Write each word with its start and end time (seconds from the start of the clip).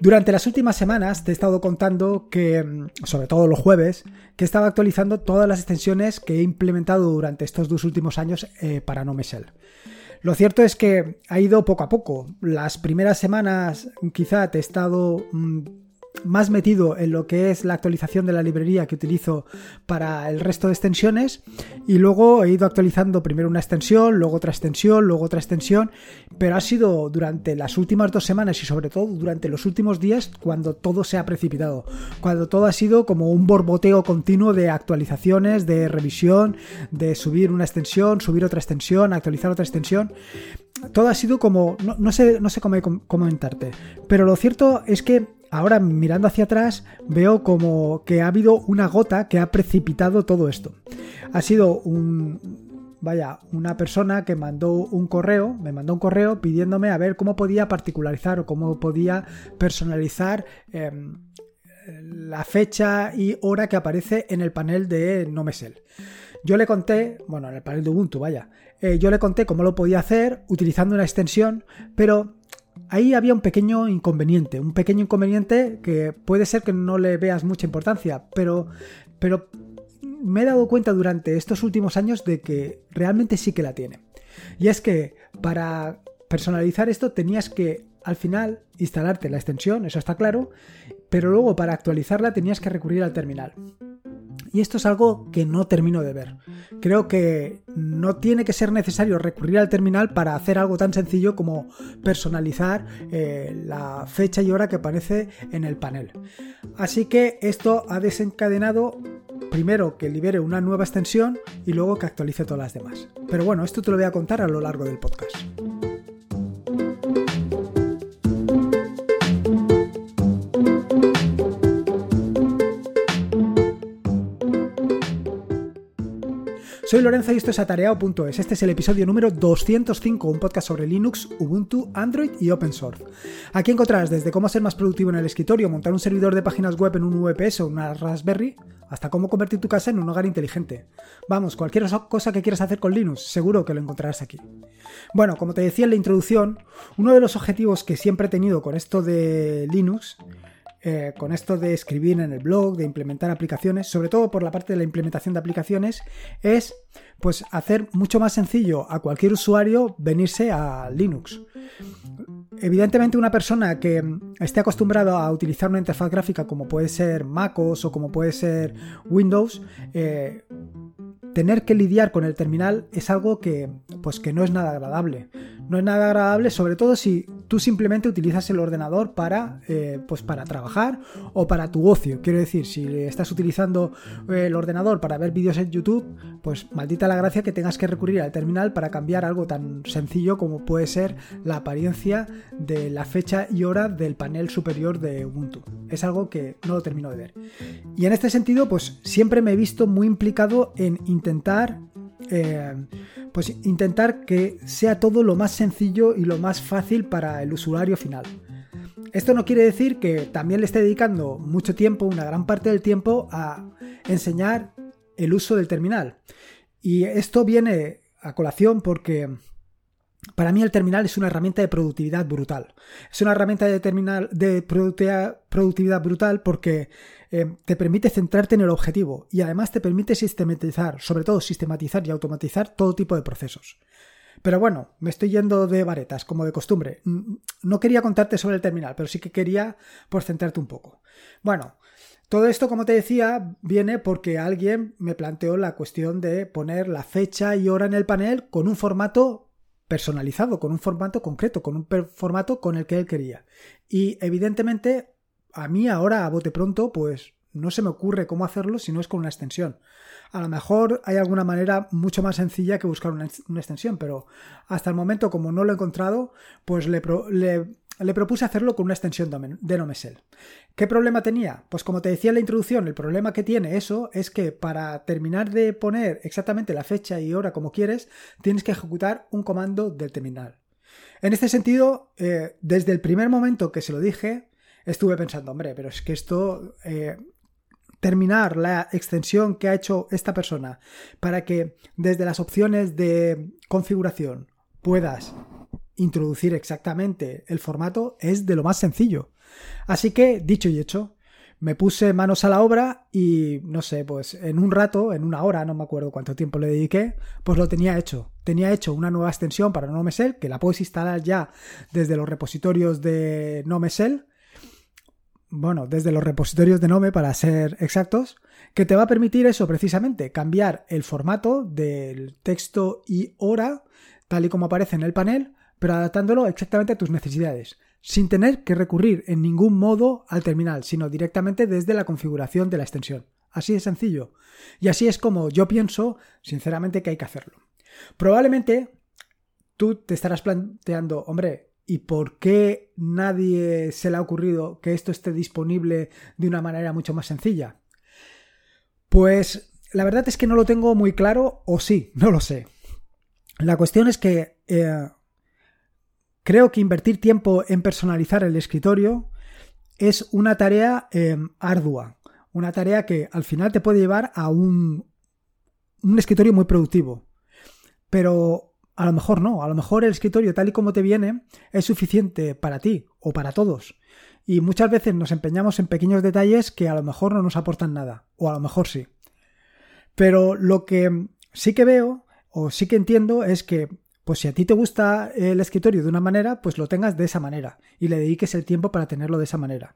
Durante 0.00 0.32
las 0.32 0.46
últimas 0.46 0.76
semanas 0.76 1.24
te 1.24 1.30
he 1.30 1.34
estado 1.34 1.60
contando 1.60 2.28
que, 2.30 2.62
mm, 2.62 2.88
sobre 3.04 3.26
todo 3.26 3.46
los 3.46 3.58
jueves, 3.58 4.04
que 4.36 4.44
estaba 4.44 4.66
actualizando 4.66 5.20
todas 5.20 5.48
las 5.48 5.60
extensiones 5.60 6.20
que 6.20 6.38
he 6.38 6.42
implementado 6.42 7.10
durante 7.10 7.44
estos 7.44 7.68
dos 7.68 7.84
últimos 7.84 8.18
años 8.18 8.46
eh, 8.60 8.80
para 8.80 9.04
NoMesel. 9.04 9.46
Lo 10.20 10.34
cierto 10.34 10.62
es 10.62 10.76
que 10.76 11.20
ha 11.28 11.40
ido 11.40 11.64
poco 11.64 11.84
a 11.84 11.88
poco. 11.88 12.26
Las 12.40 12.78
primeras 12.78 13.18
semanas 13.18 13.88
quizá 14.12 14.50
te 14.50 14.58
he 14.58 14.60
estado 14.60 15.24
mm, 15.32 15.60
más 16.26 16.50
metido 16.50 16.96
en 16.96 17.10
lo 17.12 17.26
que 17.26 17.50
es 17.50 17.64
la 17.64 17.74
actualización 17.74 18.26
de 18.26 18.32
la 18.32 18.42
librería 18.42 18.86
que 18.86 18.94
utilizo 18.94 19.46
para 19.86 20.28
el 20.28 20.40
resto 20.40 20.66
de 20.66 20.74
extensiones. 20.74 21.42
Y 21.86 21.98
luego 21.98 22.44
he 22.44 22.50
ido 22.50 22.66
actualizando 22.66 23.22
primero 23.22 23.48
una 23.48 23.60
extensión, 23.60 24.18
luego 24.18 24.36
otra 24.36 24.50
extensión, 24.50 25.06
luego 25.06 25.24
otra 25.24 25.38
extensión, 25.38 25.90
pero 26.38 26.56
ha 26.56 26.60
sido 26.60 27.08
durante 27.10 27.56
las 27.56 27.78
últimas 27.78 28.10
dos 28.12 28.24
semanas 28.24 28.62
y 28.62 28.66
sobre 28.66 28.90
todo 28.90 29.06
durante 29.06 29.48
los 29.48 29.66
últimos 29.66 30.00
días 30.00 30.30
cuando 30.40 30.74
todo 30.74 31.04
se 31.04 31.18
ha 31.18 31.24
precipitado, 31.24 31.84
cuando 32.20 32.48
todo 32.48 32.66
ha 32.66 32.72
sido 32.72 33.06
como 33.06 33.30
un 33.30 33.46
borboteo 33.46 34.02
continuo 34.02 34.52
de 34.52 34.70
actualizaciones, 34.70 35.66
de 35.66 35.88
revisión, 35.88 36.56
de 36.90 37.14
subir 37.14 37.50
una 37.50 37.64
extensión, 37.64 38.20
subir 38.20 38.44
otra 38.44 38.58
extensión, 38.58 39.12
actualizar 39.12 39.50
otra 39.50 39.64
extensión. 39.64 40.12
Todo 40.92 41.08
ha 41.08 41.14
sido 41.14 41.38
como, 41.38 41.76
no, 41.98 42.12
sé, 42.12 42.38
no 42.38 42.50
sé 42.50 42.60
cómo 42.60 42.76
comentarte, 43.06 43.70
pero 44.08 44.26
lo 44.26 44.36
cierto 44.36 44.82
es 44.86 45.02
que 45.02 45.26
ahora 45.50 45.80
mirando 45.80 46.26
hacia 46.28 46.44
atrás 46.44 46.84
veo 47.08 47.42
como 47.42 48.04
que 48.04 48.22
ha 48.22 48.28
habido 48.28 48.60
una 48.60 48.86
gota 48.86 49.28
que 49.28 49.38
ha 49.38 49.50
precipitado 49.50 50.24
todo 50.24 50.48
esto. 50.48 50.72
Ha 51.32 51.42
sido 51.42 51.80
un, 51.80 52.96
vaya, 53.00 53.40
una 53.52 53.76
persona 53.76 54.24
que 54.24 54.36
mandó 54.36 54.72
un 54.72 55.06
correo, 55.06 55.54
me 55.54 55.72
mandó 55.72 55.92
un 55.92 55.98
correo 55.98 56.40
pidiéndome 56.40 56.90
a 56.90 56.98
ver 56.98 57.16
cómo 57.16 57.36
podía 57.36 57.68
particularizar 57.68 58.40
o 58.40 58.46
cómo 58.46 58.80
podía 58.80 59.24
personalizar 59.58 60.44
em, 60.72 61.18
la 61.86 62.44
fecha 62.44 63.12
y 63.14 63.38
hora 63.42 63.68
que 63.68 63.76
aparece 63.76 64.26
en 64.28 64.40
el 64.40 64.52
panel 64.52 64.88
de 64.88 65.26
Nomesel. 65.30 65.82
Yo 66.44 66.56
le 66.56 66.66
conté, 66.66 67.18
bueno, 67.26 67.48
en 67.48 67.56
el 67.56 67.62
panel 67.62 67.84
de 67.84 67.90
Ubuntu, 67.90 68.18
vaya, 68.18 68.50
eh, 68.80 68.98
yo 68.98 69.10
le 69.10 69.18
conté 69.18 69.46
cómo 69.46 69.62
lo 69.62 69.74
podía 69.74 70.00
hacer 70.00 70.42
utilizando 70.48 70.94
una 70.94 71.04
extensión, 71.04 71.64
pero 71.94 72.34
ahí 72.88 73.14
había 73.14 73.34
un 73.34 73.40
pequeño 73.40 73.88
inconveniente, 73.88 74.60
un 74.60 74.72
pequeño 74.72 75.02
inconveniente 75.02 75.80
que 75.82 76.12
puede 76.12 76.46
ser 76.46 76.62
que 76.62 76.72
no 76.72 76.98
le 76.98 77.16
veas 77.16 77.44
mucha 77.44 77.66
importancia, 77.66 78.24
pero, 78.34 78.68
pero 79.18 79.48
me 80.02 80.42
he 80.42 80.44
dado 80.44 80.68
cuenta 80.68 80.92
durante 80.92 81.36
estos 81.36 81.62
últimos 81.62 81.96
años 81.96 82.24
de 82.24 82.40
que 82.40 82.82
realmente 82.90 83.36
sí 83.36 83.52
que 83.52 83.62
la 83.62 83.74
tiene. 83.74 84.00
Y 84.58 84.68
es 84.68 84.80
que 84.80 85.14
para 85.40 86.00
personalizar 86.28 86.88
esto 86.88 87.12
tenías 87.12 87.48
que 87.48 87.84
al 88.04 88.16
final 88.16 88.60
instalarte 88.78 89.28
la 89.28 89.36
extensión, 89.36 89.84
eso 89.84 89.98
está 89.98 90.14
claro, 90.14 90.50
pero 91.08 91.30
luego 91.30 91.56
para 91.56 91.72
actualizarla 91.72 92.32
tenías 92.32 92.60
que 92.60 92.70
recurrir 92.70 93.02
al 93.02 93.12
terminal. 93.12 93.52
Y 94.56 94.62
esto 94.62 94.78
es 94.78 94.86
algo 94.86 95.30
que 95.32 95.44
no 95.44 95.66
termino 95.66 96.00
de 96.00 96.14
ver. 96.14 96.36
Creo 96.80 97.08
que 97.08 97.60
no 97.74 98.16
tiene 98.16 98.42
que 98.42 98.54
ser 98.54 98.72
necesario 98.72 99.18
recurrir 99.18 99.58
al 99.58 99.68
terminal 99.68 100.14
para 100.14 100.34
hacer 100.34 100.58
algo 100.58 100.78
tan 100.78 100.94
sencillo 100.94 101.36
como 101.36 101.68
personalizar 102.02 102.86
eh, 103.12 103.54
la 103.66 104.06
fecha 104.06 104.40
y 104.40 104.50
hora 104.50 104.66
que 104.66 104.76
aparece 104.76 105.28
en 105.52 105.64
el 105.64 105.76
panel. 105.76 106.10
Así 106.78 107.04
que 107.04 107.38
esto 107.42 107.84
ha 107.90 108.00
desencadenado 108.00 108.98
primero 109.50 109.98
que 109.98 110.08
libere 110.08 110.40
una 110.40 110.62
nueva 110.62 110.84
extensión 110.84 111.38
y 111.66 111.74
luego 111.74 111.96
que 111.96 112.06
actualice 112.06 112.46
todas 112.46 112.60
las 112.60 112.72
demás. 112.72 113.08
Pero 113.28 113.44
bueno, 113.44 113.62
esto 113.62 113.82
te 113.82 113.90
lo 113.90 113.98
voy 113.98 114.06
a 114.06 114.10
contar 114.10 114.40
a 114.40 114.48
lo 114.48 114.62
largo 114.62 114.86
del 114.86 114.98
podcast. 114.98 115.36
Soy 126.86 127.02
Lorenzo 127.02 127.32
y 127.32 127.36
esto 127.36 127.50
es 127.50 127.58
atareado.es. 127.58 128.38
Este 128.38 128.54
es 128.54 128.62
el 128.62 128.70
episodio 128.70 129.04
número 129.06 129.32
205, 129.32 130.28
un 130.28 130.38
podcast 130.38 130.68
sobre 130.68 130.86
Linux, 130.86 131.28
Ubuntu, 131.40 131.90
Android 131.92 132.30
y 132.38 132.50
Open 132.52 132.72
Source. 132.72 133.02
Aquí 133.52 133.72
encontrarás 133.72 134.08
desde 134.08 134.30
cómo 134.30 134.48
ser 134.48 134.62
más 134.62 134.76
productivo 134.76 135.10
en 135.10 135.16
el 135.16 135.26
escritorio, 135.26 135.68
montar 135.68 135.92
un 135.92 135.98
servidor 135.98 136.32
de 136.32 136.42
páginas 136.42 136.76
web 136.76 136.94
en 136.94 137.02
un 137.02 137.20
VPS 137.20 137.62
o 137.62 137.66
una 137.66 137.92
Raspberry, 137.92 138.54
hasta 138.88 139.10
cómo 139.10 139.28
convertir 139.28 139.60
tu 139.60 139.68
casa 139.68 139.90
en 139.90 139.98
un 139.98 140.08
hogar 140.08 140.26
inteligente. 140.26 140.86
Vamos, 141.28 141.56
cualquier 141.56 141.86
cosa 142.08 142.30
que 142.30 142.40
quieras 142.40 142.60
hacer 142.60 142.78
con 142.78 142.94
Linux, 142.94 143.22
seguro 143.22 143.64
que 143.64 143.74
lo 143.74 143.80
encontrarás 143.80 144.22
aquí. 144.22 144.38
Bueno, 145.12 145.34
como 145.36 145.54
te 145.54 145.62
decía 145.62 145.86
en 145.86 145.90
la 145.90 145.96
introducción, 145.96 146.60
uno 146.96 147.12
de 147.12 147.20
los 147.20 147.34
objetivos 147.34 147.82
que 147.82 147.96
siempre 147.96 148.28
he 148.28 148.30
tenido 148.30 148.62
con 148.62 148.76
esto 148.76 149.02
de 149.02 149.66
Linux 149.72 150.18
eh, 150.88 151.14
con 151.18 151.32
esto 151.32 151.56
de 151.56 151.74
escribir 151.74 152.20
en 152.20 152.32
el 152.32 152.38
blog, 152.38 152.76
de 152.76 152.84
implementar 152.84 153.28
aplicaciones, 153.28 153.88
sobre 153.88 154.08
todo 154.08 154.30
por 154.30 154.44
la 154.44 154.52
parte 154.52 154.72
de 154.72 154.76
la 154.76 154.84
implementación 154.84 155.34
de 155.34 155.40
aplicaciones, 155.40 156.00
es 156.42 156.72
pues 157.18 157.44
hacer 157.50 157.88
mucho 157.92 158.20
más 158.20 158.34
sencillo 158.34 158.88
a 158.88 159.00
cualquier 159.00 159.32
usuario 159.32 159.96
venirse 159.98 160.52
a 160.52 160.88
Linux. 160.90 161.40
Evidentemente 162.60 163.18
una 163.18 163.32
persona 163.32 163.80
que 163.80 164.00
esté 164.38 164.60
acostumbrado 164.60 165.16
a 165.16 165.28
utilizar 165.32 165.70
una 165.70 165.80
interfaz 165.80 166.08
gráfica 166.08 166.46
como 166.46 166.68
puede 166.68 166.88
ser 166.88 167.24
MacOS 167.24 167.86
o 167.86 167.90
como 167.90 168.12
puede 168.12 168.30
ser 168.30 168.74
Windows, 169.06 169.62
eh, 169.92 170.44
tener 171.36 171.66
que 171.66 171.74
lidiar 171.74 172.12
con 172.12 172.24
el 172.24 172.34
terminal 172.34 172.86
es 172.92 173.10
algo 173.10 173.40
que 173.40 173.68
pues 174.02 174.20
que 174.20 174.32
no 174.32 174.42
es 174.42 174.50
nada 174.52 174.70
agradable. 174.70 175.28
No 175.68 175.76
es 175.76 175.84
nada 175.84 176.06
agradable, 176.06 176.48
sobre 176.48 176.76
todo 176.76 176.96
si 176.96 177.26
tú 177.48 177.58
simplemente 177.58 178.08
utilizas 178.08 178.48
el 178.50 178.58
ordenador 178.58 179.12
para, 179.12 179.60
eh, 179.68 179.98
pues 180.06 180.22
para 180.22 180.44
trabajar 180.44 181.00
o 181.34 181.46
para 181.46 181.70
tu 181.70 181.88
ocio. 181.88 182.20
Quiero 182.22 182.38
decir, 182.38 182.64
si 182.64 182.86
estás 182.86 183.30
utilizando 183.32 183.92
el 184.28 184.54
ordenador 184.54 185.00
para 185.00 185.18
ver 185.18 185.32
vídeos 185.32 185.58
en 185.58 185.70
YouTube, 185.70 186.06
pues 186.40 186.68
maldita 186.72 187.08
la 187.08 187.16
gracia 187.16 187.42
que 187.42 187.52
tengas 187.52 187.76
que 187.76 187.86
recurrir 187.88 188.22
al 188.22 188.32
terminal 188.32 188.72
para 188.72 188.90
cambiar 188.90 189.24
algo 189.24 189.46
tan 189.46 189.82
sencillo 189.84 190.38
como 190.38 190.64
puede 190.64 190.86
ser 190.86 191.16
la 191.44 191.56
apariencia 191.56 192.28
de 192.56 192.88
la 192.88 193.04
fecha 193.04 193.46
y 193.50 193.64
hora 193.64 193.88
del 193.88 194.14
panel 194.14 194.48
superior 194.48 195.00
de 195.00 195.26
Ubuntu. 195.26 195.62
Es 195.90 196.02
algo 196.04 196.30
que 196.30 196.56
no 196.66 196.74
lo 196.74 196.82
termino 196.82 197.10
de 197.10 197.16
ver. 197.16 197.34
Y 197.96 198.06
en 198.06 198.12
este 198.12 198.30
sentido, 198.30 198.68
pues 198.68 199.00
siempre 199.02 199.42
me 199.42 199.52
he 199.52 199.56
visto 199.56 199.86
muy 199.86 200.06
implicado 200.06 200.72
en 200.76 201.00
eh, 202.30 202.74
pues 203.32 203.50
intentar 203.64 204.24
que 204.24 204.58
sea 204.64 205.00
todo 205.00 205.22
lo 205.22 205.36
más 205.36 205.52
sencillo 205.52 206.14
y 206.14 206.24
lo 206.24 206.38
más 206.38 206.60
fácil 206.60 207.06
para 207.06 207.42
el 207.42 207.52
usuario 207.52 207.96
final. 207.96 208.24
Esto 209.12 209.34
no 209.34 209.44
quiere 209.44 209.62
decir 209.62 209.98
que 209.98 210.22
también 210.22 210.60
le 210.60 210.66
esté 210.66 210.82
dedicando 210.82 211.38
mucho 211.38 211.74
tiempo, 211.74 212.06
una 212.06 212.24
gran 212.24 212.46
parte 212.46 212.70
del 212.70 212.82
tiempo, 212.82 213.28
a 213.30 213.70
enseñar 214.08 214.74
el 215.16 215.32
uso 215.32 215.56
del 215.56 215.68
terminal. 215.68 216.18
Y 216.82 217.04
esto 217.04 217.44
viene 217.44 218.00
a 218.20 218.34
colación 218.34 218.80
porque 218.80 219.28
para 220.34 220.52
mí 220.52 220.62
el 220.62 220.70
terminal 220.70 221.04
es 221.04 221.16
una 221.16 221.28
herramienta 221.28 221.62
de 221.62 221.68
productividad 221.68 222.26
brutal. 222.26 222.74
Es 223.10 223.22
una 223.22 223.32
herramienta 223.32 223.66
de, 223.66 223.80
terminal, 223.80 224.28
de 224.32 224.62
productividad 224.62 226.02
brutal 226.02 226.42
porque 226.42 226.88
eh, 227.30 227.56
te 227.64 227.76
permite 227.76 228.10
centrarte 228.10 228.54
en 228.54 228.60
el 228.62 228.70
objetivo 228.70 229.26
y 229.30 229.40
además 229.40 229.70
te 229.70 229.80
permite 229.80 230.14
sistematizar, 230.14 231.00
sobre 231.00 231.24
todo 231.24 231.40
sistematizar 231.40 232.06
y 232.06 232.10
automatizar 232.10 232.74
todo 232.74 232.94
tipo 232.94 233.16
de 233.16 233.22
procesos. 233.22 233.78
Pero 234.42 234.60
bueno, 234.60 234.90
me 235.00 235.10
estoy 235.10 235.30
yendo 235.30 235.66
de 235.66 235.84
varetas, 235.84 236.24
como 236.24 236.44
de 236.44 236.52
costumbre. 236.52 237.00
No 237.62 237.80
quería 237.80 238.02
contarte 238.02 238.38
sobre 238.38 238.56
el 238.56 238.62
terminal, 238.62 238.94
pero 238.94 239.08
sí 239.08 239.18
que 239.18 239.32
quería 239.32 239.76
por 240.08 240.22
centrarte 240.22 240.60
un 240.60 240.66
poco. 240.66 241.00
Bueno, 241.42 241.76
todo 242.28 242.46
esto, 242.46 242.68
como 242.68 242.84
te 242.84 242.92
decía, 242.92 243.56
viene 243.62 243.98
porque 243.98 244.38
alguien 244.38 244.94
me 244.98 245.14
planteó 245.14 245.56
la 245.56 245.74
cuestión 245.74 246.20
de 246.20 246.46
poner 246.46 246.88
la 246.88 247.02
fecha 247.02 247.56
y 247.56 247.68
hora 247.68 247.86
en 247.86 247.94
el 247.94 248.06
panel 248.06 248.48
con 248.50 248.68
un 248.68 248.76
formato 248.76 249.50
personalizado, 249.88 250.58
con 250.58 250.72
un 250.72 250.78
formato 250.78 251.22
concreto, 251.22 251.62
con 251.62 251.76
un 251.76 251.86
formato 252.14 252.60
con 252.60 252.76
el 252.76 252.86
que 252.86 252.98
él 252.98 253.06
quería. 253.06 253.44
Y 253.88 254.18
evidentemente 254.20 255.15
a 255.56 255.68
mí 255.68 255.88
ahora, 255.88 256.26
a 256.26 256.30
bote 256.30 256.50
pronto, 256.50 256.92
pues 256.92 257.32
no 257.52 257.70
se 257.70 257.82
me 257.82 257.88
ocurre 257.88 258.26
cómo 258.26 258.44
hacerlo 258.44 258.78
si 258.78 258.92
no 258.92 259.00
es 259.00 259.08
con 259.08 259.20
una 259.20 259.30
extensión. 259.30 259.78
A 260.30 260.40
lo 260.40 260.48
mejor 260.48 261.00
hay 261.04 261.16
alguna 261.16 261.44
manera 261.44 261.88
mucho 261.90 262.22
más 262.22 262.36
sencilla 262.36 262.78
que 262.78 262.86
buscar 262.86 263.12
una, 263.12 263.24
extensión, 263.24 263.96
pero 263.96 264.26
hasta 264.66 264.90
el 264.90 264.96
momento, 264.96 265.30
como 265.30 265.52
no 265.52 265.64
lo 265.64 265.72
he 265.72 265.74
encontrado, 265.74 266.32
pues 266.64 266.86
le, 266.86 267.00
le, 267.30 268.14
propuse 268.14 268.44
hacerlo 268.44 268.76
con 268.76 268.84
una 268.84 268.94
extensión 268.94 269.30
de 269.60 269.78
Nomesel. 269.78 270.18
¿Qué 270.74 270.86
problema 270.86 271.22
tenía? 271.22 271.64
Pues 271.70 271.84
como 271.84 272.02
te 272.02 272.10
decía 272.10 272.30
en 272.30 272.34
la 272.34 272.40
introducción, 272.40 272.86
el 272.86 272.94
problema 272.94 273.32
que 273.32 273.42
tiene 273.42 273.76
eso 273.76 274.10
es 274.12 274.30
que 274.30 274.52
para 274.52 275.04
terminar 275.04 275.50
de 275.50 275.72
poner 275.72 276.20
exactamente 276.24 276.74
la 276.74 276.84
fecha 276.84 277.20
y 277.20 277.32
hora 277.32 277.52
como 277.52 277.72
quieres, 277.72 278.08
tienes 278.42 278.62
que 278.62 278.72
ejecutar 278.72 279.26
un 279.30 279.42
comando 279.42 279.90
del 279.90 280.12
terminal. 280.12 280.56
En 281.22 281.32
este 281.32 281.48
sentido, 281.48 282.12
eh, 282.18 282.56
desde 282.60 282.92
el 282.92 283.00
primer 283.00 283.30
momento 283.30 283.72
que 283.72 283.80
se 283.80 283.92
lo 283.92 284.00
dije, 284.00 284.48
estuve 284.86 285.16
pensando, 285.16 285.50
hombre, 285.50 285.74
pero 285.74 285.90
es 285.90 286.00
que 286.00 286.14
esto, 286.14 286.76
eh, 286.84 287.16
terminar 288.00 288.56
la 288.56 288.88
extensión 288.92 289.56
que 289.56 289.68
ha 289.68 289.74
hecho 289.74 290.08
esta 290.10 290.32
persona 290.32 290.78
para 291.20 291.44
que 291.44 291.76
desde 291.96 292.24
las 292.24 292.40
opciones 292.40 292.96
de 292.96 293.50
configuración 293.68 294.48
puedas 294.80 295.34
introducir 295.96 296.54
exactamente 296.54 297.44
el 297.48 297.58
formato 297.58 298.16
es 298.20 298.46
de 298.46 298.56
lo 298.56 298.62
más 298.62 298.78
sencillo. 298.78 299.30
Así 299.86 300.10
que, 300.12 300.40
dicho 300.40 300.68
y 300.68 300.78
hecho, 300.78 301.16
me 301.58 301.74
puse 301.74 302.12
manos 302.12 302.44
a 302.44 302.50
la 302.50 302.60
obra 302.60 303.08
y, 303.10 303.60
no 303.64 303.80
sé, 303.80 304.04
pues 304.04 304.34
en 304.34 304.58
un 304.58 304.70
rato, 304.70 305.12
en 305.14 305.24
una 305.24 305.42
hora, 305.42 305.64
no 305.64 305.74
me 305.74 305.84
acuerdo 305.84 306.10
cuánto 306.10 306.36
tiempo 306.36 306.58
le 306.58 306.68
dediqué, 306.68 307.16
pues 307.44 307.58
lo 307.58 307.66
tenía 307.66 307.96
hecho. 307.96 308.30
Tenía 308.44 308.72
hecho 308.72 308.92
una 308.92 309.10
nueva 309.10 309.30
extensión 309.30 309.72
para 309.72 309.86
NoMesel, 309.86 310.36
que 310.38 310.48
la 310.48 310.60
puedes 310.60 310.80
instalar 310.80 311.22
ya 311.22 311.50
desde 311.92 312.16
los 312.16 312.28
repositorios 312.28 313.00
de 313.00 313.62
NoMesel. 313.66 314.26
Bueno, 315.58 315.86
desde 315.86 316.12
los 316.12 316.22
repositorios 316.22 316.82
de 316.82 316.88
Nome, 316.88 317.12
para 317.12 317.32
ser 317.32 317.78
exactos, 317.80 318.36
que 318.74 318.84
te 318.84 318.94
va 318.94 319.04
a 319.04 319.06
permitir 319.06 319.46
eso 319.46 319.66
precisamente, 319.66 320.30
cambiar 320.30 320.84
el 320.90 321.02
formato 321.02 321.64
del 321.64 322.36
texto 322.42 323.02
y 323.06 323.34
hora, 323.38 323.82
tal 324.28 324.44
y 324.44 324.48
como 324.50 324.66
aparece 324.66 324.96
en 324.96 325.02
el 325.02 325.14
panel, 325.14 325.54
pero 325.78 325.94
adaptándolo 325.94 326.46
exactamente 326.46 326.92
a 326.92 326.98
tus 326.98 327.10
necesidades 327.10 327.78
sin 328.02 328.28
tener 328.28 328.64
que 328.64 328.74
recurrir 328.74 329.24
en 329.26 329.42
ningún 329.42 329.78
modo 329.78 330.26
al 330.28 330.44
terminal, 330.44 330.84
sino 330.84 331.08
directamente 331.08 331.66
desde 331.66 331.94
la 331.94 332.04
configuración 332.04 332.70
de 332.70 332.76
la 332.76 332.84
extensión. 332.84 333.26
Así 333.50 333.72
de 333.72 333.80
sencillo. 333.80 334.32
Y 334.78 334.88
así 334.88 335.08
es 335.08 335.18
como 335.18 335.48
yo 335.48 335.66
pienso, 335.66 336.18
sinceramente, 336.42 337.02
que 337.02 337.10
hay 337.10 337.16
que 337.16 337.24
hacerlo. 337.24 337.66
Probablemente 338.16 339.00
tú 339.76 339.96
te 339.96 340.14
estarás 340.14 340.42
planteando, 340.42 341.22
hombre, 341.22 341.72
¿y 341.86 341.98
por 341.98 342.38
qué 342.38 342.92
nadie 342.96 343.92
se 343.92 344.10
le 344.10 344.16
ha 344.16 344.20
ocurrido 344.20 344.80
que 344.80 344.92
esto 344.92 345.10
esté 345.10 345.32
disponible 345.32 346.10
de 346.36 346.48
una 346.48 346.62
manera 346.62 346.92
mucho 346.92 347.14
más 347.14 347.26
sencilla? 347.26 347.80
Pues 349.08 349.72
la 349.92 350.04
verdad 350.04 350.28
es 350.28 350.36
que 350.36 350.46
no 350.46 350.56
lo 350.56 350.64
tengo 350.64 350.94
muy 350.94 351.12
claro, 351.12 351.62
o 351.64 351.78
sí, 351.80 352.12
no 352.14 352.30
lo 352.30 352.40
sé. 352.40 352.66
La 353.58 353.76
cuestión 353.76 354.08
es 354.08 354.18
que 354.18 354.58
eh, 354.66 355.08
Creo 356.46 356.70
que 356.70 356.80
invertir 356.80 357.20
tiempo 357.20 357.64
en 357.66 357.82
personalizar 357.82 358.44
el 358.44 358.54
escritorio 358.54 359.30
es 359.98 360.28
una 360.30 360.56
tarea 360.56 361.08
em, 361.10 361.48
ardua, 361.58 362.20
una 362.52 362.70
tarea 362.70 363.04
que 363.04 363.28
al 363.32 363.42
final 363.42 363.72
te 363.72 363.80
puede 363.80 363.98
llevar 363.98 364.30
a 364.32 364.48
un, 364.48 365.10
un 366.04 366.18
escritorio 366.20 366.52
muy 366.52 366.64
productivo. 366.64 367.26
Pero 368.10 368.75
a 368.96 369.04
lo 369.04 369.12
mejor 369.12 369.40
no, 369.40 369.62
a 369.62 369.68
lo 369.68 369.74
mejor 369.74 370.04
el 370.04 370.10
escritorio 370.10 370.54
tal 370.54 370.68
y 370.68 370.72
como 370.72 370.92
te 370.92 371.02
viene 371.02 371.42
es 371.70 371.84
suficiente 371.84 372.54
para 372.54 372.78
ti 372.80 373.06
o 373.20 373.32
para 373.32 373.52
todos. 373.52 373.94
Y 374.46 374.60
muchas 374.60 374.90
veces 374.90 375.14
nos 375.14 375.32
empeñamos 375.32 375.78
en 375.78 375.86
pequeños 375.86 376.22
detalles 376.22 376.72
que 376.72 376.88
a 376.88 376.94
lo 376.94 377.02
mejor 377.02 377.34
no 377.34 377.42
nos 377.42 377.56
aportan 377.56 377.92
nada, 377.92 378.24
o 378.36 378.48
a 378.48 378.54
lo 378.54 378.60
mejor 378.60 378.88
sí. 378.88 379.06
Pero 380.14 380.54
lo 380.54 380.86
que 380.86 381.28
sí 381.52 381.74
que 381.74 381.84
veo, 381.84 382.24
o 382.48 382.70
sí 382.70 382.86
que 382.86 382.96
entiendo, 382.96 383.44
es 383.44 383.62
que 383.62 383.88
pues 384.24 384.40
si 384.40 384.48
a 384.48 384.52
ti 384.52 384.64
te 384.64 384.74
gusta 384.74 385.30
el 385.36 385.60
escritorio 385.60 386.02
de 386.02 386.08
una 386.08 386.20
manera, 386.20 386.60
pues 386.60 386.78
lo 386.78 386.88
tengas 386.88 387.16
de 387.16 387.26
esa 387.26 387.38
manera 387.38 387.78
y 388.00 388.08
le 388.08 388.18
dediques 388.18 388.56
el 388.56 388.64
tiempo 388.64 388.90
para 388.90 389.06
tenerlo 389.06 389.38
de 389.38 389.44
esa 389.44 389.58
manera. 389.58 389.94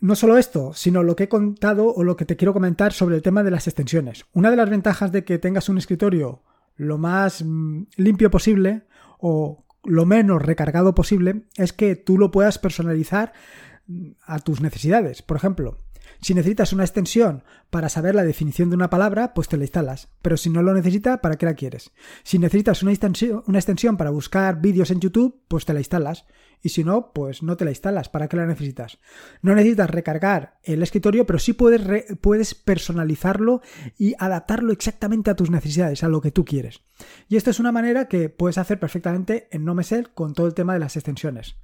No 0.00 0.14
solo 0.14 0.38
esto, 0.38 0.72
sino 0.72 1.02
lo 1.02 1.14
que 1.14 1.24
he 1.24 1.28
contado 1.28 1.92
o 1.92 2.04
lo 2.04 2.16
que 2.16 2.24
te 2.24 2.36
quiero 2.36 2.54
comentar 2.54 2.94
sobre 2.94 3.16
el 3.16 3.22
tema 3.22 3.42
de 3.42 3.50
las 3.50 3.66
extensiones. 3.66 4.24
Una 4.32 4.50
de 4.50 4.56
las 4.56 4.70
ventajas 4.70 5.12
de 5.12 5.24
que 5.24 5.38
tengas 5.38 5.68
un 5.68 5.76
escritorio 5.76 6.42
lo 6.80 6.96
más 6.96 7.44
mm, 7.44 7.82
limpio 7.96 8.30
posible 8.30 8.84
o 9.18 9.66
lo 9.84 10.06
menos 10.06 10.40
recargado 10.40 10.94
posible 10.94 11.42
es 11.56 11.74
que 11.74 11.94
tú 11.94 12.16
lo 12.16 12.30
puedas 12.30 12.58
personalizar 12.58 13.34
mm, 13.86 14.12
a 14.26 14.38
tus 14.38 14.62
necesidades. 14.62 15.20
Por 15.20 15.36
ejemplo, 15.36 15.78
si 16.20 16.34
necesitas 16.34 16.72
una 16.72 16.84
extensión 16.84 17.44
para 17.70 17.88
saber 17.88 18.14
la 18.14 18.24
definición 18.24 18.68
de 18.68 18.76
una 18.76 18.90
palabra, 18.90 19.32
pues 19.32 19.48
te 19.48 19.56
la 19.56 19.64
instalas. 19.64 20.08
Pero 20.20 20.36
si 20.36 20.50
no 20.50 20.62
lo 20.62 20.74
necesitas, 20.74 21.20
¿para 21.20 21.36
qué 21.36 21.46
la 21.46 21.54
quieres? 21.54 21.92
Si 22.24 22.38
necesitas 22.38 22.82
una 22.82 22.92
extensión, 22.92 23.96
para 23.96 24.10
buscar 24.10 24.60
vídeos 24.60 24.90
en 24.90 25.00
YouTube, 25.00 25.40
pues 25.48 25.64
te 25.64 25.72
la 25.72 25.80
instalas. 25.80 26.26
Y 26.62 26.70
si 26.70 26.84
no, 26.84 27.12
pues 27.14 27.42
no 27.42 27.56
te 27.56 27.64
la 27.64 27.70
instalas. 27.70 28.10
¿Para 28.10 28.28
qué 28.28 28.36
la 28.36 28.46
necesitas? 28.46 28.98
No 29.40 29.54
necesitas 29.54 29.88
recargar 29.88 30.58
el 30.62 30.82
escritorio, 30.82 31.24
pero 31.24 31.38
sí 31.38 31.54
puedes, 31.54 31.82
puedes 32.20 32.54
personalizarlo 32.54 33.62
y 33.96 34.14
adaptarlo 34.18 34.72
exactamente 34.72 35.30
a 35.30 35.36
tus 35.36 35.50
necesidades, 35.50 36.04
a 36.04 36.08
lo 36.08 36.20
que 36.20 36.32
tú 36.32 36.44
quieres. 36.44 36.82
Y 37.28 37.36
esta 37.36 37.50
es 37.50 37.60
una 37.60 37.72
manera 37.72 38.08
que 38.08 38.28
puedes 38.28 38.58
hacer 38.58 38.78
perfectamente 38.78 39.48
en 39.52 39.64
NoMesel 39.64 40.10
con 40.10 40.34
todo 40.34 40.46
el 40.46 40.54
tema 40.54 40.74
de 40.74 40.80
las 40.80 40.96
extensiones. 40.96 41.56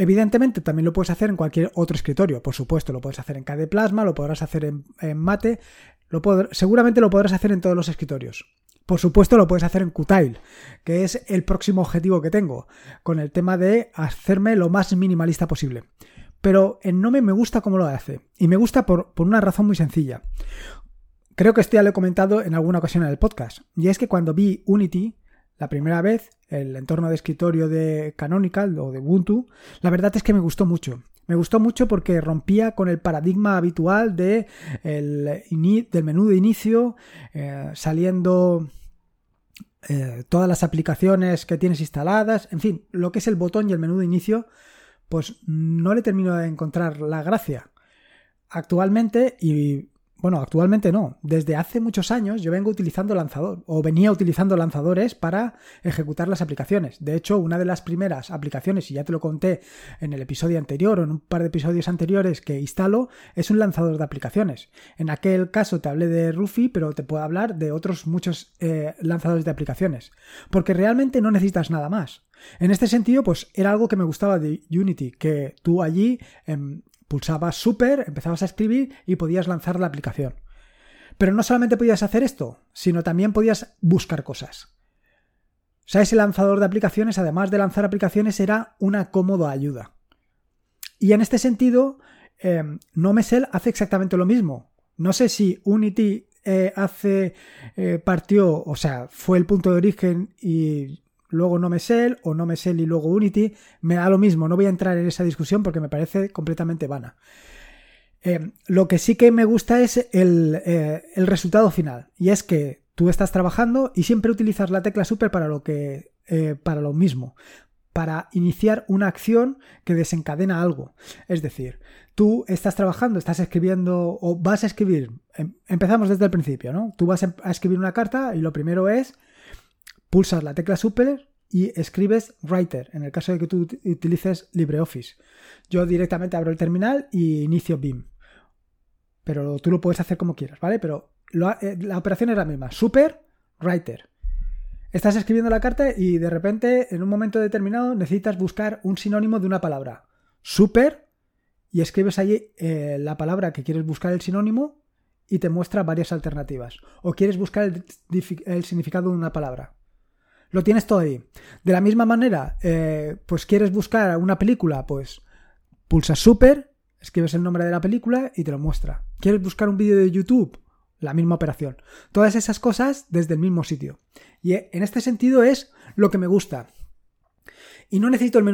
Evidentemente 0.00 0.60
también 0.60 0.84
lo 0.84 0.92
puedes 0.92 1.10
hacer 1.10 1.28
en 1.28 1.36
cualquier 1.36 1.72
otro 1.74 1.96
escritorio, 1.96 2.40
por 2.40 2.54
supuesto, 2.54 2.92
lo 2.92 3.00
puedes 3.00 3.18
hacer 3.18 3.36
en 3.36 3.42
KD 3.42 3.66
Plasma, 3.68 4.04
lo 4.04 4.14
podrás 4.14 4.42
hacer 4.42 4.64
en, 4.64 4.84
Mate, 5.16 5.58
seguramente 6.52 7.00
lo 7.00 7.10
podrás 7.10 7.32
hacer 7.32 7.50
en 7.50 7.60
todos 7.60 7.74
los 7.74 7.88
escritorios. 7.88 8.46
Por 8.86 9.00
supuesto 9.00 9.36
lo 9.36 9.48
puedes 9.48 9.64
hacer 9.64 9.82
en 9.82 9.90
Qtile, 9.90 10.40
que 10.84 11.02
es 11.02 11.24
el 11.26 11.42
próximo 11.42 11.82
objetivo 11.82 12.22
que 12.22 12.30
tengo, 12.30 12.68
con 13.02 13.18
el 13.18 13.32
tema 13.32 13.58
de 13.58 13.90
hacerme 13.92 14.54
lo 14.54 14.70
más 14.70 14.94
minimalista 14.94 15.48
posible. 15.48 15.82
Pero 16.40 16.78
en 16.82 17.00
Nome 17.00 17.20
me 17.20 17.32
gusta 17.32 17.60
cómo 17.60 17.76
lo 17.76 17.86
hace, 17.86 18.20
y 18.38 18.46
me 18.46 18.56
gusta 18.56 18.86
por, 18.86 19.14
por 19.14 19.26
una 19.26 19.40
razón 19.40 19.66
muy 19.66 19.74
sencilla. 19.74 20.22
Creo 21.34 21.54
que 21.54 21.60
esto 21.60 21.74
ya 21.74 21.82
lo 21.82 21.90
he 21.90 21.92
comentado 21.92 22.40
en 22.40 22.54
alguna 22.54 22.78
ocasión 22.78 23.02
en 23.02 23.10
el 23.10 23.18
podcast, 23.18 23.62
y 23.74 23.88
es 23.88 23.98
que 23.98 24.06
cuando 24.06 24.32
vi 24.32 24.62
Unity, 24.64 25.18
la 25.58 25.68
primera 25.68 26.00
vez, 26.02 26.30
el 26.48 26.76
entorno 26.76 27.08
de 27.08 27.14
escritorio 27.14 27.68
de 27.68 28.14
Canonical 28.16 28.78
o 28.78 28.92
de 28.92 28.98
Ubuntu, 28.98 29.48
la 29.80 29.90
verdad 29.90 30.16
es 30.16 30.22
que 30.22 30.32
me 30.32 30.40
gustó 30.40 30.66
mucho. 30.66 31.02
Me 31.26 31.34
gustó 31.34 31.60
mucho 31.60 31.86
porque 31.88 32.20
rompía 32.22 32.72
con 32.72 32.88
el 32.88 33.00
paradigma 33.00 33.58
habitual 33.58 34.16
de 34.16 34.46
el 34.82 35.44
del 35.90 36.04
menú 36.04 36.26
de 36.26 36.36
inicio, 36.36 36.96
eh, 37.34 37.70
saliendo 37.74 38.66
eh, 39.88 40.24
todas 40.28 40.48
las 40.48 40.62
aplicaciones 40.62 41.44
que 41.44 41.58
tienes 41.58 41.80
instaladas, 41.80 42.48
en 42.50 42.60
fin, 42.60 42.86
lo 42.92 43.12
que 43.12 43.18
es 43.18 43.26
el 43.28 43.36
botón 43.36 43.68
y 43.68 43.74
el 43.74 43.78
menú 43.78 43.98
de 43.98 44.06
inicio, 44.06 44.46
pues 45.08 45.36
no 45.46 45.94
le 45.94 46.02
termino 46.02 46.34
de 46.34 46.46
encontrar 46.46 47.00
la 47.00 47.22
gracia. 47.22 47.70
Actualmente, 48.48 49.36
y 49.38 49.90
bueno, 50.20 50.40
actualmente 50.40 50.90
no. 50.90 51.18
Desde 51.22 51.54
hace 51.54 51.80
muchos 51.80 52.10
años 52.10 52.42
yo 52.42 52.50
vengo 52.50 52.70
utilizando 52.70 53.14
lanzador 53.14 53.62
o 53.66 53.82
venía 53.82 54.10
utilizando 54.10 54.56
lanzadores 54.56 55.14
para 55.14 55.54
ejecutar 55.82 56.26
las 56.28 56.42
aplicaciones. 56.42 56.96
De 57.00 57.14
hecho, 57.14 57.38
una 57.38 57.58
de 57.58 57.64
las 57.64 57.82
primeras 57.82 58.30
aplicaciones, 58.30 58.90
y 58.90 58.94
ya 58.94 59.04
te 59.04 59.12
lo 59.12 59.20
conté 59.20 59.60
en 60.00 60.12
el 60.12 60.20
episodio 60.20 60.58
anterior 60.58 60.98
o 60.98 61.04
en 61.04 61.12
un 61.12 61.20
par 61.20 61.42
de 61.42 61.48
episodios 61.48 61.86
anteriores 61.86 62.40
que 62.40 62.58
instalo, 62.58 63.08
es 63.36 63.50
un 63.50 63.60
lanzador 63.60 63.96
de 63.96 64.04
aplicaciones. 64.04 64.70
En 64.96 65.10
aquel 65.10 65.50
caso 65.52 65.80
te 65.80 65.88
hablé 65.88 66.08
de 66.08 66.32
Rufi, 66.32 66.68
pero 66.68 66.92
te 66.92 67.04
puedo 67.04 67.22
hablar 67.22 67.56
de 67.56 67.70
otros 67.70 68.06
muchos 68.06 68.52
eh, 68.58 68.94
lanzadores 69.00 69.44
de 69.44 69.52
aplicaciones. 69.52 70.10
Porque 70.50 70.74
realmente 70.74 71.20
no 71.20 71.30
necesitas 71.30 71.70
nada 71.70 71.88
más. 71.88 72.22
En 72.58 72.70
este 72.70 72.86
sentido, 72.86 73.22
pues 73.22 73.48
era 73.54 73.70
algo 73.70 73.88
que 73.88 73.96
me 73.96 74.04
gustaba 74.04 74.38
de 74.38 74.62
Unity, 74.70 75.12
que 75.12 75.54
tú 75.62 75.82
allí 75.82 76.20
em, 76.46 76.82
Pulsabas 77.08 77.56
Super, 77.56 78.04
empezabas 78.06 78.42
a 78.42 78.44
escribir 78.44 78.94
y 79.06 79.16
podías 79.16 79.48
lanzar 79.48 79.80
la 79.80 79.86
aplicación. 79.86 80.34
Pero 81.16 81.32
no 81.32 81.42
solamente 81.42 81.76
podías 81.76 82.02
hacer 82.02 82.22
esto, 82.22 82.60
sino 82.72 83.02
también 83.02 83.32
podías 83.32 83.74
buscar 83.80 84.22
cosas. 84.22 84.76
O 85.80 85.90
sea, 85.90 86.02
ese 86.02 86.16
lanzador 86.16 86.60
de 86.60 86.66
aplicaciones, 86.66 87.18
además 87.18 87.50
de 87.50 87.58
lanzar 87.58 87.84
aplicaciones, 87.84 88.38
era 88.40 88.76
una 88.78 89.10
cómoda 89.10 89.50
ayuda. 89.50 89.94
Y 90.98 91.12
en 91.12 91.22
este 91.22 91.38
sentido, 91.38 91.98
eh, 92.38 92.62
NoMesel 92.92 93.48
hace 93.52 93.70
exactamente 93.70 94.16
lo 94.16 94.26
mismo. 94.26 94.70
No 94.96 95.12
sé 95.12 95.28
si 95.28 95.60
Unity 95.64 96.28
eh, 96.44 96.72
hace 96.76 97.34
eh, 97.76 97.98
partió, 97.98 98.62
o 98.62 98.76
sea, 98.76 99.08
fue 99.10 99.38
el 99.38 99.46
punto 99.46 99.70
de 99.70 99.76
origen 99.76 100.34
y 100.40 101.04
luego 101.28 101.58
no 101.58 101.62
NoMesel 101.62 102.18
o 102.22 102.34
no 102.34 102.38
NoMesel 102.38 102.80
y 102.80 102.86
luego 102.86 103.08
Unity, 103.08 103.54
me 103.80 103.96
da 103.96 104.08
lo 104.08 104.18
mismo, 104.18 104.48
no 104.48 104.56
voy 104.56 104.66
a 104.66 104.70
entrar 104.70 104.96
en 104.98 105.06
esa 105.06 105.24
discusión 105.24 105.62
porque 105.62 105.80
me 105.80 105.88
parece 105.88 106.30
completamente 106.30 106.86
vana. 106.86 107.16
Eh, 108.22 108.50
lo 108.66 108.88
que 108.88 108.98
sí 108.98 109.14
que 109.14 109.30
me 109.30 109.44
gusta 109.44 109.80
es 109.80 110.08
el, 110.12 110.60
eh, 110.66 111.04
el, 111.14 111.26
resultado 111.26 111.70
final, 111.70 112.10
y 112.16 112.30
es 112.30 112.42
que 112.42 112.82
tú 112.94 113.08
estás 113.08 113.30
trabajando 113.30 113.92
y 113.94 114.02
siempre 114.02 114.32
utilizas 114.32 114.70
la 114.70 114.82
tecla 114.82 115.04
super 115.04 115.30
para 115.30 115.46
lo 115.46 115.62
que 115.62 116.10
eh, 116.26 116.56
para 116.56 116.80
lo 116.80 116.92
mismo, 116.92 117.36
para 117.92 118.28
iniciar 118.32 118.84
una 118.88 119.06
acción 119.06 119.58
que 119.84 119.94
desencadena 119.94 120.60
algo. 120.60 120.94
Es 121.26 121.42
decir, 121.42 121.78
tú 122.14 122.44
estás 122.48 122.74
trabajando, 122.74 123.18
estás 123.18 123.40
escribiendo 123.40 124.18
o 124.20 124.36
vas 124.36 124.62
a 124.62 124.66
escribir, 124.66 125.10
em, 125.34 125.54
empezamos 125.66 126.08
desde 126.08 126.24
el 126.24 126.30
principio, 126.30 126.72
¿no? 126.72 126.94
Tú 126.98 127.06
vas 127.06 127.22
a 127.22 127.50
escribir 127.50 127.78
una 127.78 127.92
carta 127.92 128.34
y 128.34 128.40
lo 128.40 128.52
primero 128.52 128.88
es 128.88 129.14
pulsas 130.10 130.42
la 130.42 130.54
tecla 130.54 130.76
Super 130.76 131.28
y 131.50 131.78
escribes 131.80 132.34
Writer, 132.42 132.90
en 132.92 133.04
el 133.04 133.12
caso 133.12 133.32
de 133.32 133.38
que 133.38 133.46
tú 133.46 133.66
utilices 133.84 134.48
LibreOffice. 134.52 135.16
Yo 135.70 135.86
directamente 135.86 136.36
abro 136.36 136.50
el 136.50 136.58
terminal 136.58 137.08
y 137.10 137.42
inicio 137.42 137.78
BIM. 137.78 138.06
Pero 139.24 139.58
tú 139.58 139.70
lo 139.70 139.80
puedes 139.80 140.00
hacer 140.00 140.16
como 140.16 140.36
quieras, 140.36 140.60
¿vale? 140.60 140.78
Pero 140.78 141.12
eh, 141.62 141.76
la 141.80 141.98
operación 141.98 142.30
es 142.30 142.36
la 142.36 142.44
misma. 142.44 142.70
Super, 142.70 143.22
Writer. 143.60 144.08
Estás 144.92 145.16
escribiendo 145.16 145.50
la 145.50 145.60
carta 145.60 145.92
y 145.96 146.18
de 146.18 146.30
repente, 146.30 146.94
en 146.94 147.02
un 147.02 147.08
momento 147.08 147.38
determinado, 147.38 147.94
necesitas 147.94 148.38
buscar 148.38 148.80
un 148.84 148.96
sinónimo 148.96 149.38
de 149.38 149.46
una 149.46 149.60
palabra. 149.60 150.04
Super, 150.40 151.08
y 151.70 151.82
escribes 151.82 152.18
allí 152.18 152.52
eh, 152.56 152.96
la 152.98 153.16
palabra 153.18 153.52
que 153.52 153.64
quieres 153.64 153.84
buscar 153.84 154.12
el 154.12 154.22
sinónimo 154.22 154.82
y 155.28 155.40
te 155.40 155.50
muestra 155.50 155.82
varias 155.82 156.12
alternativas. 156.12 156.78
O 157.02 157.12
quieres 157.12 157.36
buscar 157.36 157.70
el 158.46 158.64
significado 158.64 159.10
de 159.10 159.16
una 159.16 159.32
palabra 159.32 159.77
lo 160.50 160.62
tienes 160.62 160.86
todo 160.86 161.00
ahí. 161.00 161.22
De 161.64 161.72
la 161.72 161.80
misma 161.80 162.06
manera, 162.06 162.56
eh, 162.62 163.16
pues 163.26 163.46
quieres 163.46 163.72
buscar 163.72 164.16
una 164.16 164.38
película, 164.38 164.86
pues 164.86 165.20
Pulsas 165.88 166.18
Super, 166.18 166.74
escribes 167.00 167.34
el 167.34 167.42
nombre 167.42 167.64
de 167.64 167.70
la 167.70 167.80
película 167.80 168.32
y 168.34 168.44
te 168.44 168.50
lo 168.50 168.58
muestra. 168.58 169.04
¿Quieres 169.20 169.42
buscar 169.42 169.68
un 169.68 169.76
vídeo 169.76 169.96
de 169.96 170.10
YouTube? 170.10 170.58
La 171.00 171.14
misma 171.14 171.36
operación. 171.36 171.76
Todas 172.12 172.34
esas 172.34 172.58
cosas 172.58 173.06
desde 173.08 173.34
el 173.34 173.40
mismo 173.40 173.62
sitio. 173.62 174.00
Y 174.42 174.54
en 174.54 174.82
este 174.82 175.00
sentido 175.00 175.42
es 175.42 175.70
lo 175.94 176.10
que 176.10 176.18
me 176.18 176.26
gusta. 176.26 176.68
Y 177.90 178.00
no 178.00 178.10
necesito 178.10 178.38
el 178.38 178.44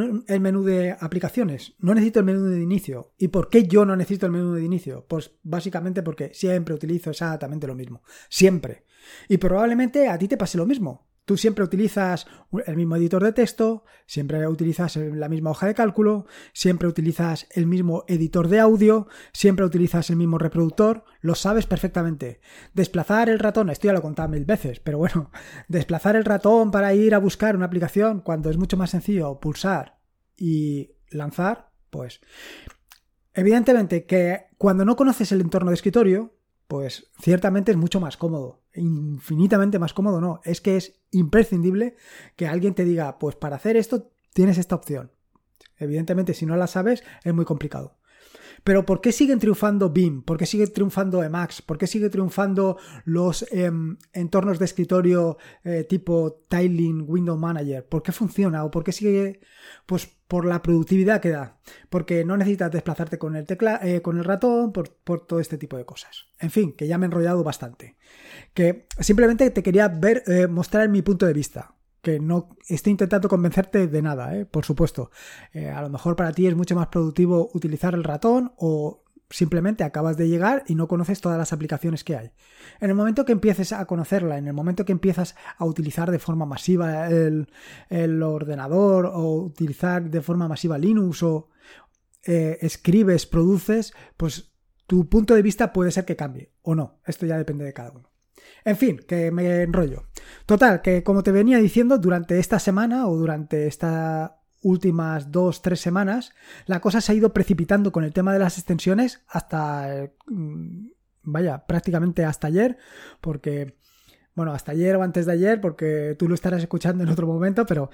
menú, 0.41 0.63
de 0.63 0.97
aplicaciones, 1.01 1.75
no 1.81 1.93
necesito 1.93 2.21
el 2.21 2.27
menú 2.27 2.45
de 2.45 2.63
inicio. 2.63 3.15
¿Y 3.19 3.29
por 3.29 3.49
qué 3.49 3.67
yo 3.67 3.85
no 3.85 3.97
necesito 3.97 4.27
el 4.27 4.33
menú 4.33 4.53
de 4.53 4.63
inicio? 4.63 5.07
Pues 5.09 5.33
básicamente 5.43 6.05
porque 6.05 6.33
siempre 6.33 6.75
utilizo 6.75 7.11
exactamente 7.11 7.67
lo 7.67 7.75
mismo. 7.75 8.03
Siempre. 8.29 8.85
Y 9.29 9.39
probablemente 9.39 10.09
a 10.09 10.17
ti 10.19 10.29
te 10.29 10.37
pase 10.37 10.57
lo 10.57 10.67
mismo. 10.67 11.04
Tú 11.25 11.39
siempre 11.39 11.65
utilizas 11.65 12.27
el 12.67 12.77
mismo 12.77 12.97
editor 12.97 13.25
de 13.25 13.33
texto, 13.33 13.85
siempre 14.07 14.47
utilizas 14.47 14.97
la 14.97 15.31
misma 15.31 15.53
hoja 15.53 15.67
de 15.67 15.75
cálculo, 15.75 16.27
siempre 16.53 16.87
utilizas 16.87 17.47
el 17.51 17.67
mismo 17.67 18.05
editor 18.09 18.49
de 18.49 18.61
audio, 18.61 19.09
siempre 19.33 19.65
utilizas 19.65 20.11
el 20.11 20.17
mismo 20.17 20.37
reproductor, 20.37 21.05
lo 21.23 21.35
sabes 21.35 21.67
perfectamente. 21.67 22.41
Desplazar 22.75 23.31
el 23.31 23.39
ratón, 23.39 23.71
esto 23.71 23.87
ya 23.87 23.95
lo 23.95 24.01
he 24.01 24.03
contado 24.03 24.29
mil 24.29 24.45
veces, 24.45 24.81
pero 24.81 24.99
bueno, 24.99 25.31
desplazar 25.69 26.15
el 26.17 26.27
ratón 26.27 26.71
para 26.71 26.93
ir 26.93 27.15
a 27.15 27.19
buscar 27.19 27.57
una 27.57 27.67
aplicación 27.67 28.21
cuando 28.21 28.51
es 28.51 28.59
mucho 28.59 28.77
más 28.77 28.91
sencillo 28.91 29.41
pulsar 29.41 29.99
y 30.37 30.91
lanzar, 31.11 31.71
pues 31.89 32.21
evidentemente 33.33 34.05
que 34.05 34.47
cuando 34.59 34.85
no 34.85 34.97
conoces 34.97 35.33
el 35.33 35.41
entorno 35.41 35.71
de 35.71 35.77
escritorio, 35.77 36.37
pues 36.69 37.11
ciertamente 37.21 37.71
es 37.71 37.79
mucho 37.79 37.99
más 37.99 38.19
cómodo. 38.19 38.64
Infinitamente 38.75 39.79
más 39.79 39.95
cómodo, 39.95 40.21
no. 40.21 40.41
Es 40.45 40.61
que 40.61 40.77
es 40.77 41.01
imprescindible 41.11 41.97
que 42.37 42.47
alguien 42.47 42.75
te 42.75 42.85
diga, 42.85 43.19
pues 43.19 43.37
para 43.37 43.57
hacer 43.57 43.77
esto 43.77 44.11
tienes 44.33 44.59
esta 44.59 44.75
opción. 44.75 45.13
Evidentemente, 45.79 46.35
si 46.35 46.47
no 46.47 46.57
la 46.57 46.67
sabes, 46.67 47.05
es 47.23 47.35
muy 47.35 47.45
complicado. 47.45 47.97
Pero 48.65 48.87
¿por 48.87 49.03
qué 49.03 49.13
siguen 49.13 49.39
triunfando 49.39 49.91
BIM? 49.91 50.23
¿Por 50.23 50.39
qué 50.39 50.47
sigue 50.47 50.67
triunfando 50.67 51.23
Emacs? 51.23 51.61
¿Por 51.61 51.77
qué 51.77 51.87
sigue 51.87 52.09
triunfando 52.09 52.79
los 53.05 53.45
em, 53.53 53.99
entornos 54.15 54.59
de 54.59 54.65
escritorio 54.65 55.37
eh, 55.65 55.85
tipo 55.85 56.47
Tiling 56.49 57.05
Window 57.07 57.37
Manager? 57.37 57.87
¿Por 57.87 58.03
qué 58.03 58.11
funciona? 58.11 58.65
¿O 58.65 58.71
por 58.71 58.83
qué 58.83 58.93
sigue? 58.93 59.41
Pues 59.85 60.07
por 60.27 60.47
la 60.47 60.63
productividad 60.63 61.21
que 61.21 61.29
da. 61.29 61.59
Porque 61.91 62.25
no 62.25 62.39
necesitas 62.39 62.73
desplazarte 62.73 63.19
con 63.19 63.37
el, 63.37 63.45
tecla, 63.45 63.79
eh, 63.83 64.01
con 64.01 64.17
el 64.17 64.25
ratón, 64.25 64.73
por, 64.73 64.89
todo 65.27 65.41
este 65.41 65.59
tipo 65.59 65.77
de 65.77 65.85
cosas. 65.85 66.29
En 66.39 66.51
fin, 66.51 66.73
que 66.73 66.87
ya 66.87 66.97
me 66.97 67.05
he 67.05 67.09
enrollado 67.09 67.45
bastante. 67.45 67.97
Que 68.55 68.87
simplemente 68.99 69.51
te 69.51 69.63
quería 69.63 69.89
ver, 69.89 70.25
eh, 70.27 70.47
mostrar 70.47 70.89
mi 70.89 71.03
punto 71.03 71.27
de 71.27 71.35
vista 71.35 71.75
que 72.05 72.21
no 72.21 72.51
estoy 72.69 72.93
intentando 72.93 73.29
convencerte 73.29 73.89
de 73.89 74.03
nada, 74.03 74.37
¿eh? 74.37 74.47
por 74.47 74.65
supuesto. 74.65 75.11
Eh, 75.53 75.69
a 75.69 75.83
lo 75.83 75.89
mejor 75.89 76.15
para 76.15 76.31
ti 76.31 76.47
es 76.47 76.55
mucho 76.55 76.77
más 76.77 76.87
productivo 76.87 77.51
utilizar 77.53 77.95
el 77.95 78.05
ratón 78.05 78.53
o 78.57 79.03
simplemente 79.31 79.83
acabas 79.83 80.17
de 80.17 80.29
llegar 80.29 80.63
y 80.69 80.77
no 80.77 80.87
conoces 80.87 81.21
todas 81.21 81.39
las 81.39 81.53
aplicaciones 81.53 82.05
que 82.05 82.17
hay. 82.17 82.31
En 82.81 82.91
el 82.91 82.95
momento 82.95 83.25
que 83.25 83.33
empieces 83.33 83.73
a 83.73 83.85
conocerla, 83.87 84.39
en 84.39 84.47
el 84.47 84.53
momento 84.53 84.85
que 84.85 84.93
empiezas 84.93 85.35
a 85.59 85.65
utilizar 85.65 86.13
de 86.13 86.21
forma 86.21 86.47
masiva 86.47 87.09
el, 87.09 87.49
ordenador 88.23 89.07
o 89.07 89.43
utilizar 89.43 90.09
de 90.09 90.23
forma 90.23 90.47
masiva 90.47 90.79
Linux 90.79 91.25
o 91.25 91.49
eh, 92.25 92.59
escribes, 92.61 93.27
produces, 93.27 93.93
pues 94.17 94.53
tu 94.87 95.09
punto 95.09 95.35
de 95.35 95.43
vista 95.43 95.73
puede 95.73 95.91
ser 95.91 96.05
que 96.05 96.17
cambie 96.17 96.53
o 96.63 96.75
no. 96.75 97.01
Esto 97.05 97.27
ya 97.27 97.37
depende 97.37 97.65
de 97.65 97.73
cada 97.73 97.91
uno. 97.91 98.14
En 98.65 98.77
fin, 98.77 99.01
que 99.07 99.31
me 99.31 99.63
enrollo. 99.63 100.05
Total, 100.47 100.83
que 100.83 101.03
como 101.03 101.23
te 101.23 101.33
venía 101.33 101.59
diciendo, 101.59 101.99
durante 101.99 102.39
esta 102.39 102.59
semana 102.59 103.07
o 103.09 103.17
durante 103.17 103.67
estas 103.67 104.33
últimas 104.63 105.31
dos, 105.31 105.63
tres 105.63 105.81
semanas, 105.81 106.33
la 106.67 106.81
cosa 106.81 107.01
se 107.01 107.13
ha 107.13 107.15
ido 107.15 107.33
precipitando 107.33 107.93
con 107.93 108.03
el 108.05 108.13
tema 108.13 108.33
de 108.33 108.39
las 108.39 108.59
extensiones 108.59 109.23
hasta, 109.29 110.11
mm, 110.27 110.89
vaya, 111.23 111.67
prácticamente 111.67 112.25
hasta 112.25 112.47
ayer, 112.47 112.79
porque, 113.21 113.77
bueno, 114.35 114.53
hasta 114.53 114.73
ayer 114.73 114.97
o 114.97 115.03
antes 115.03 115.27
de 115.27 115.33
ayer, 115.33 115.61
porque 115.61 116.17
tú 116.19 116.29
lo 116.29 116.35
estarás 116.35 116.63
escuchando 116.63 117.05
en 117.05 117.11
otro 117.11 117.27
momento, 117.27 117.67
pero 117.67 117.91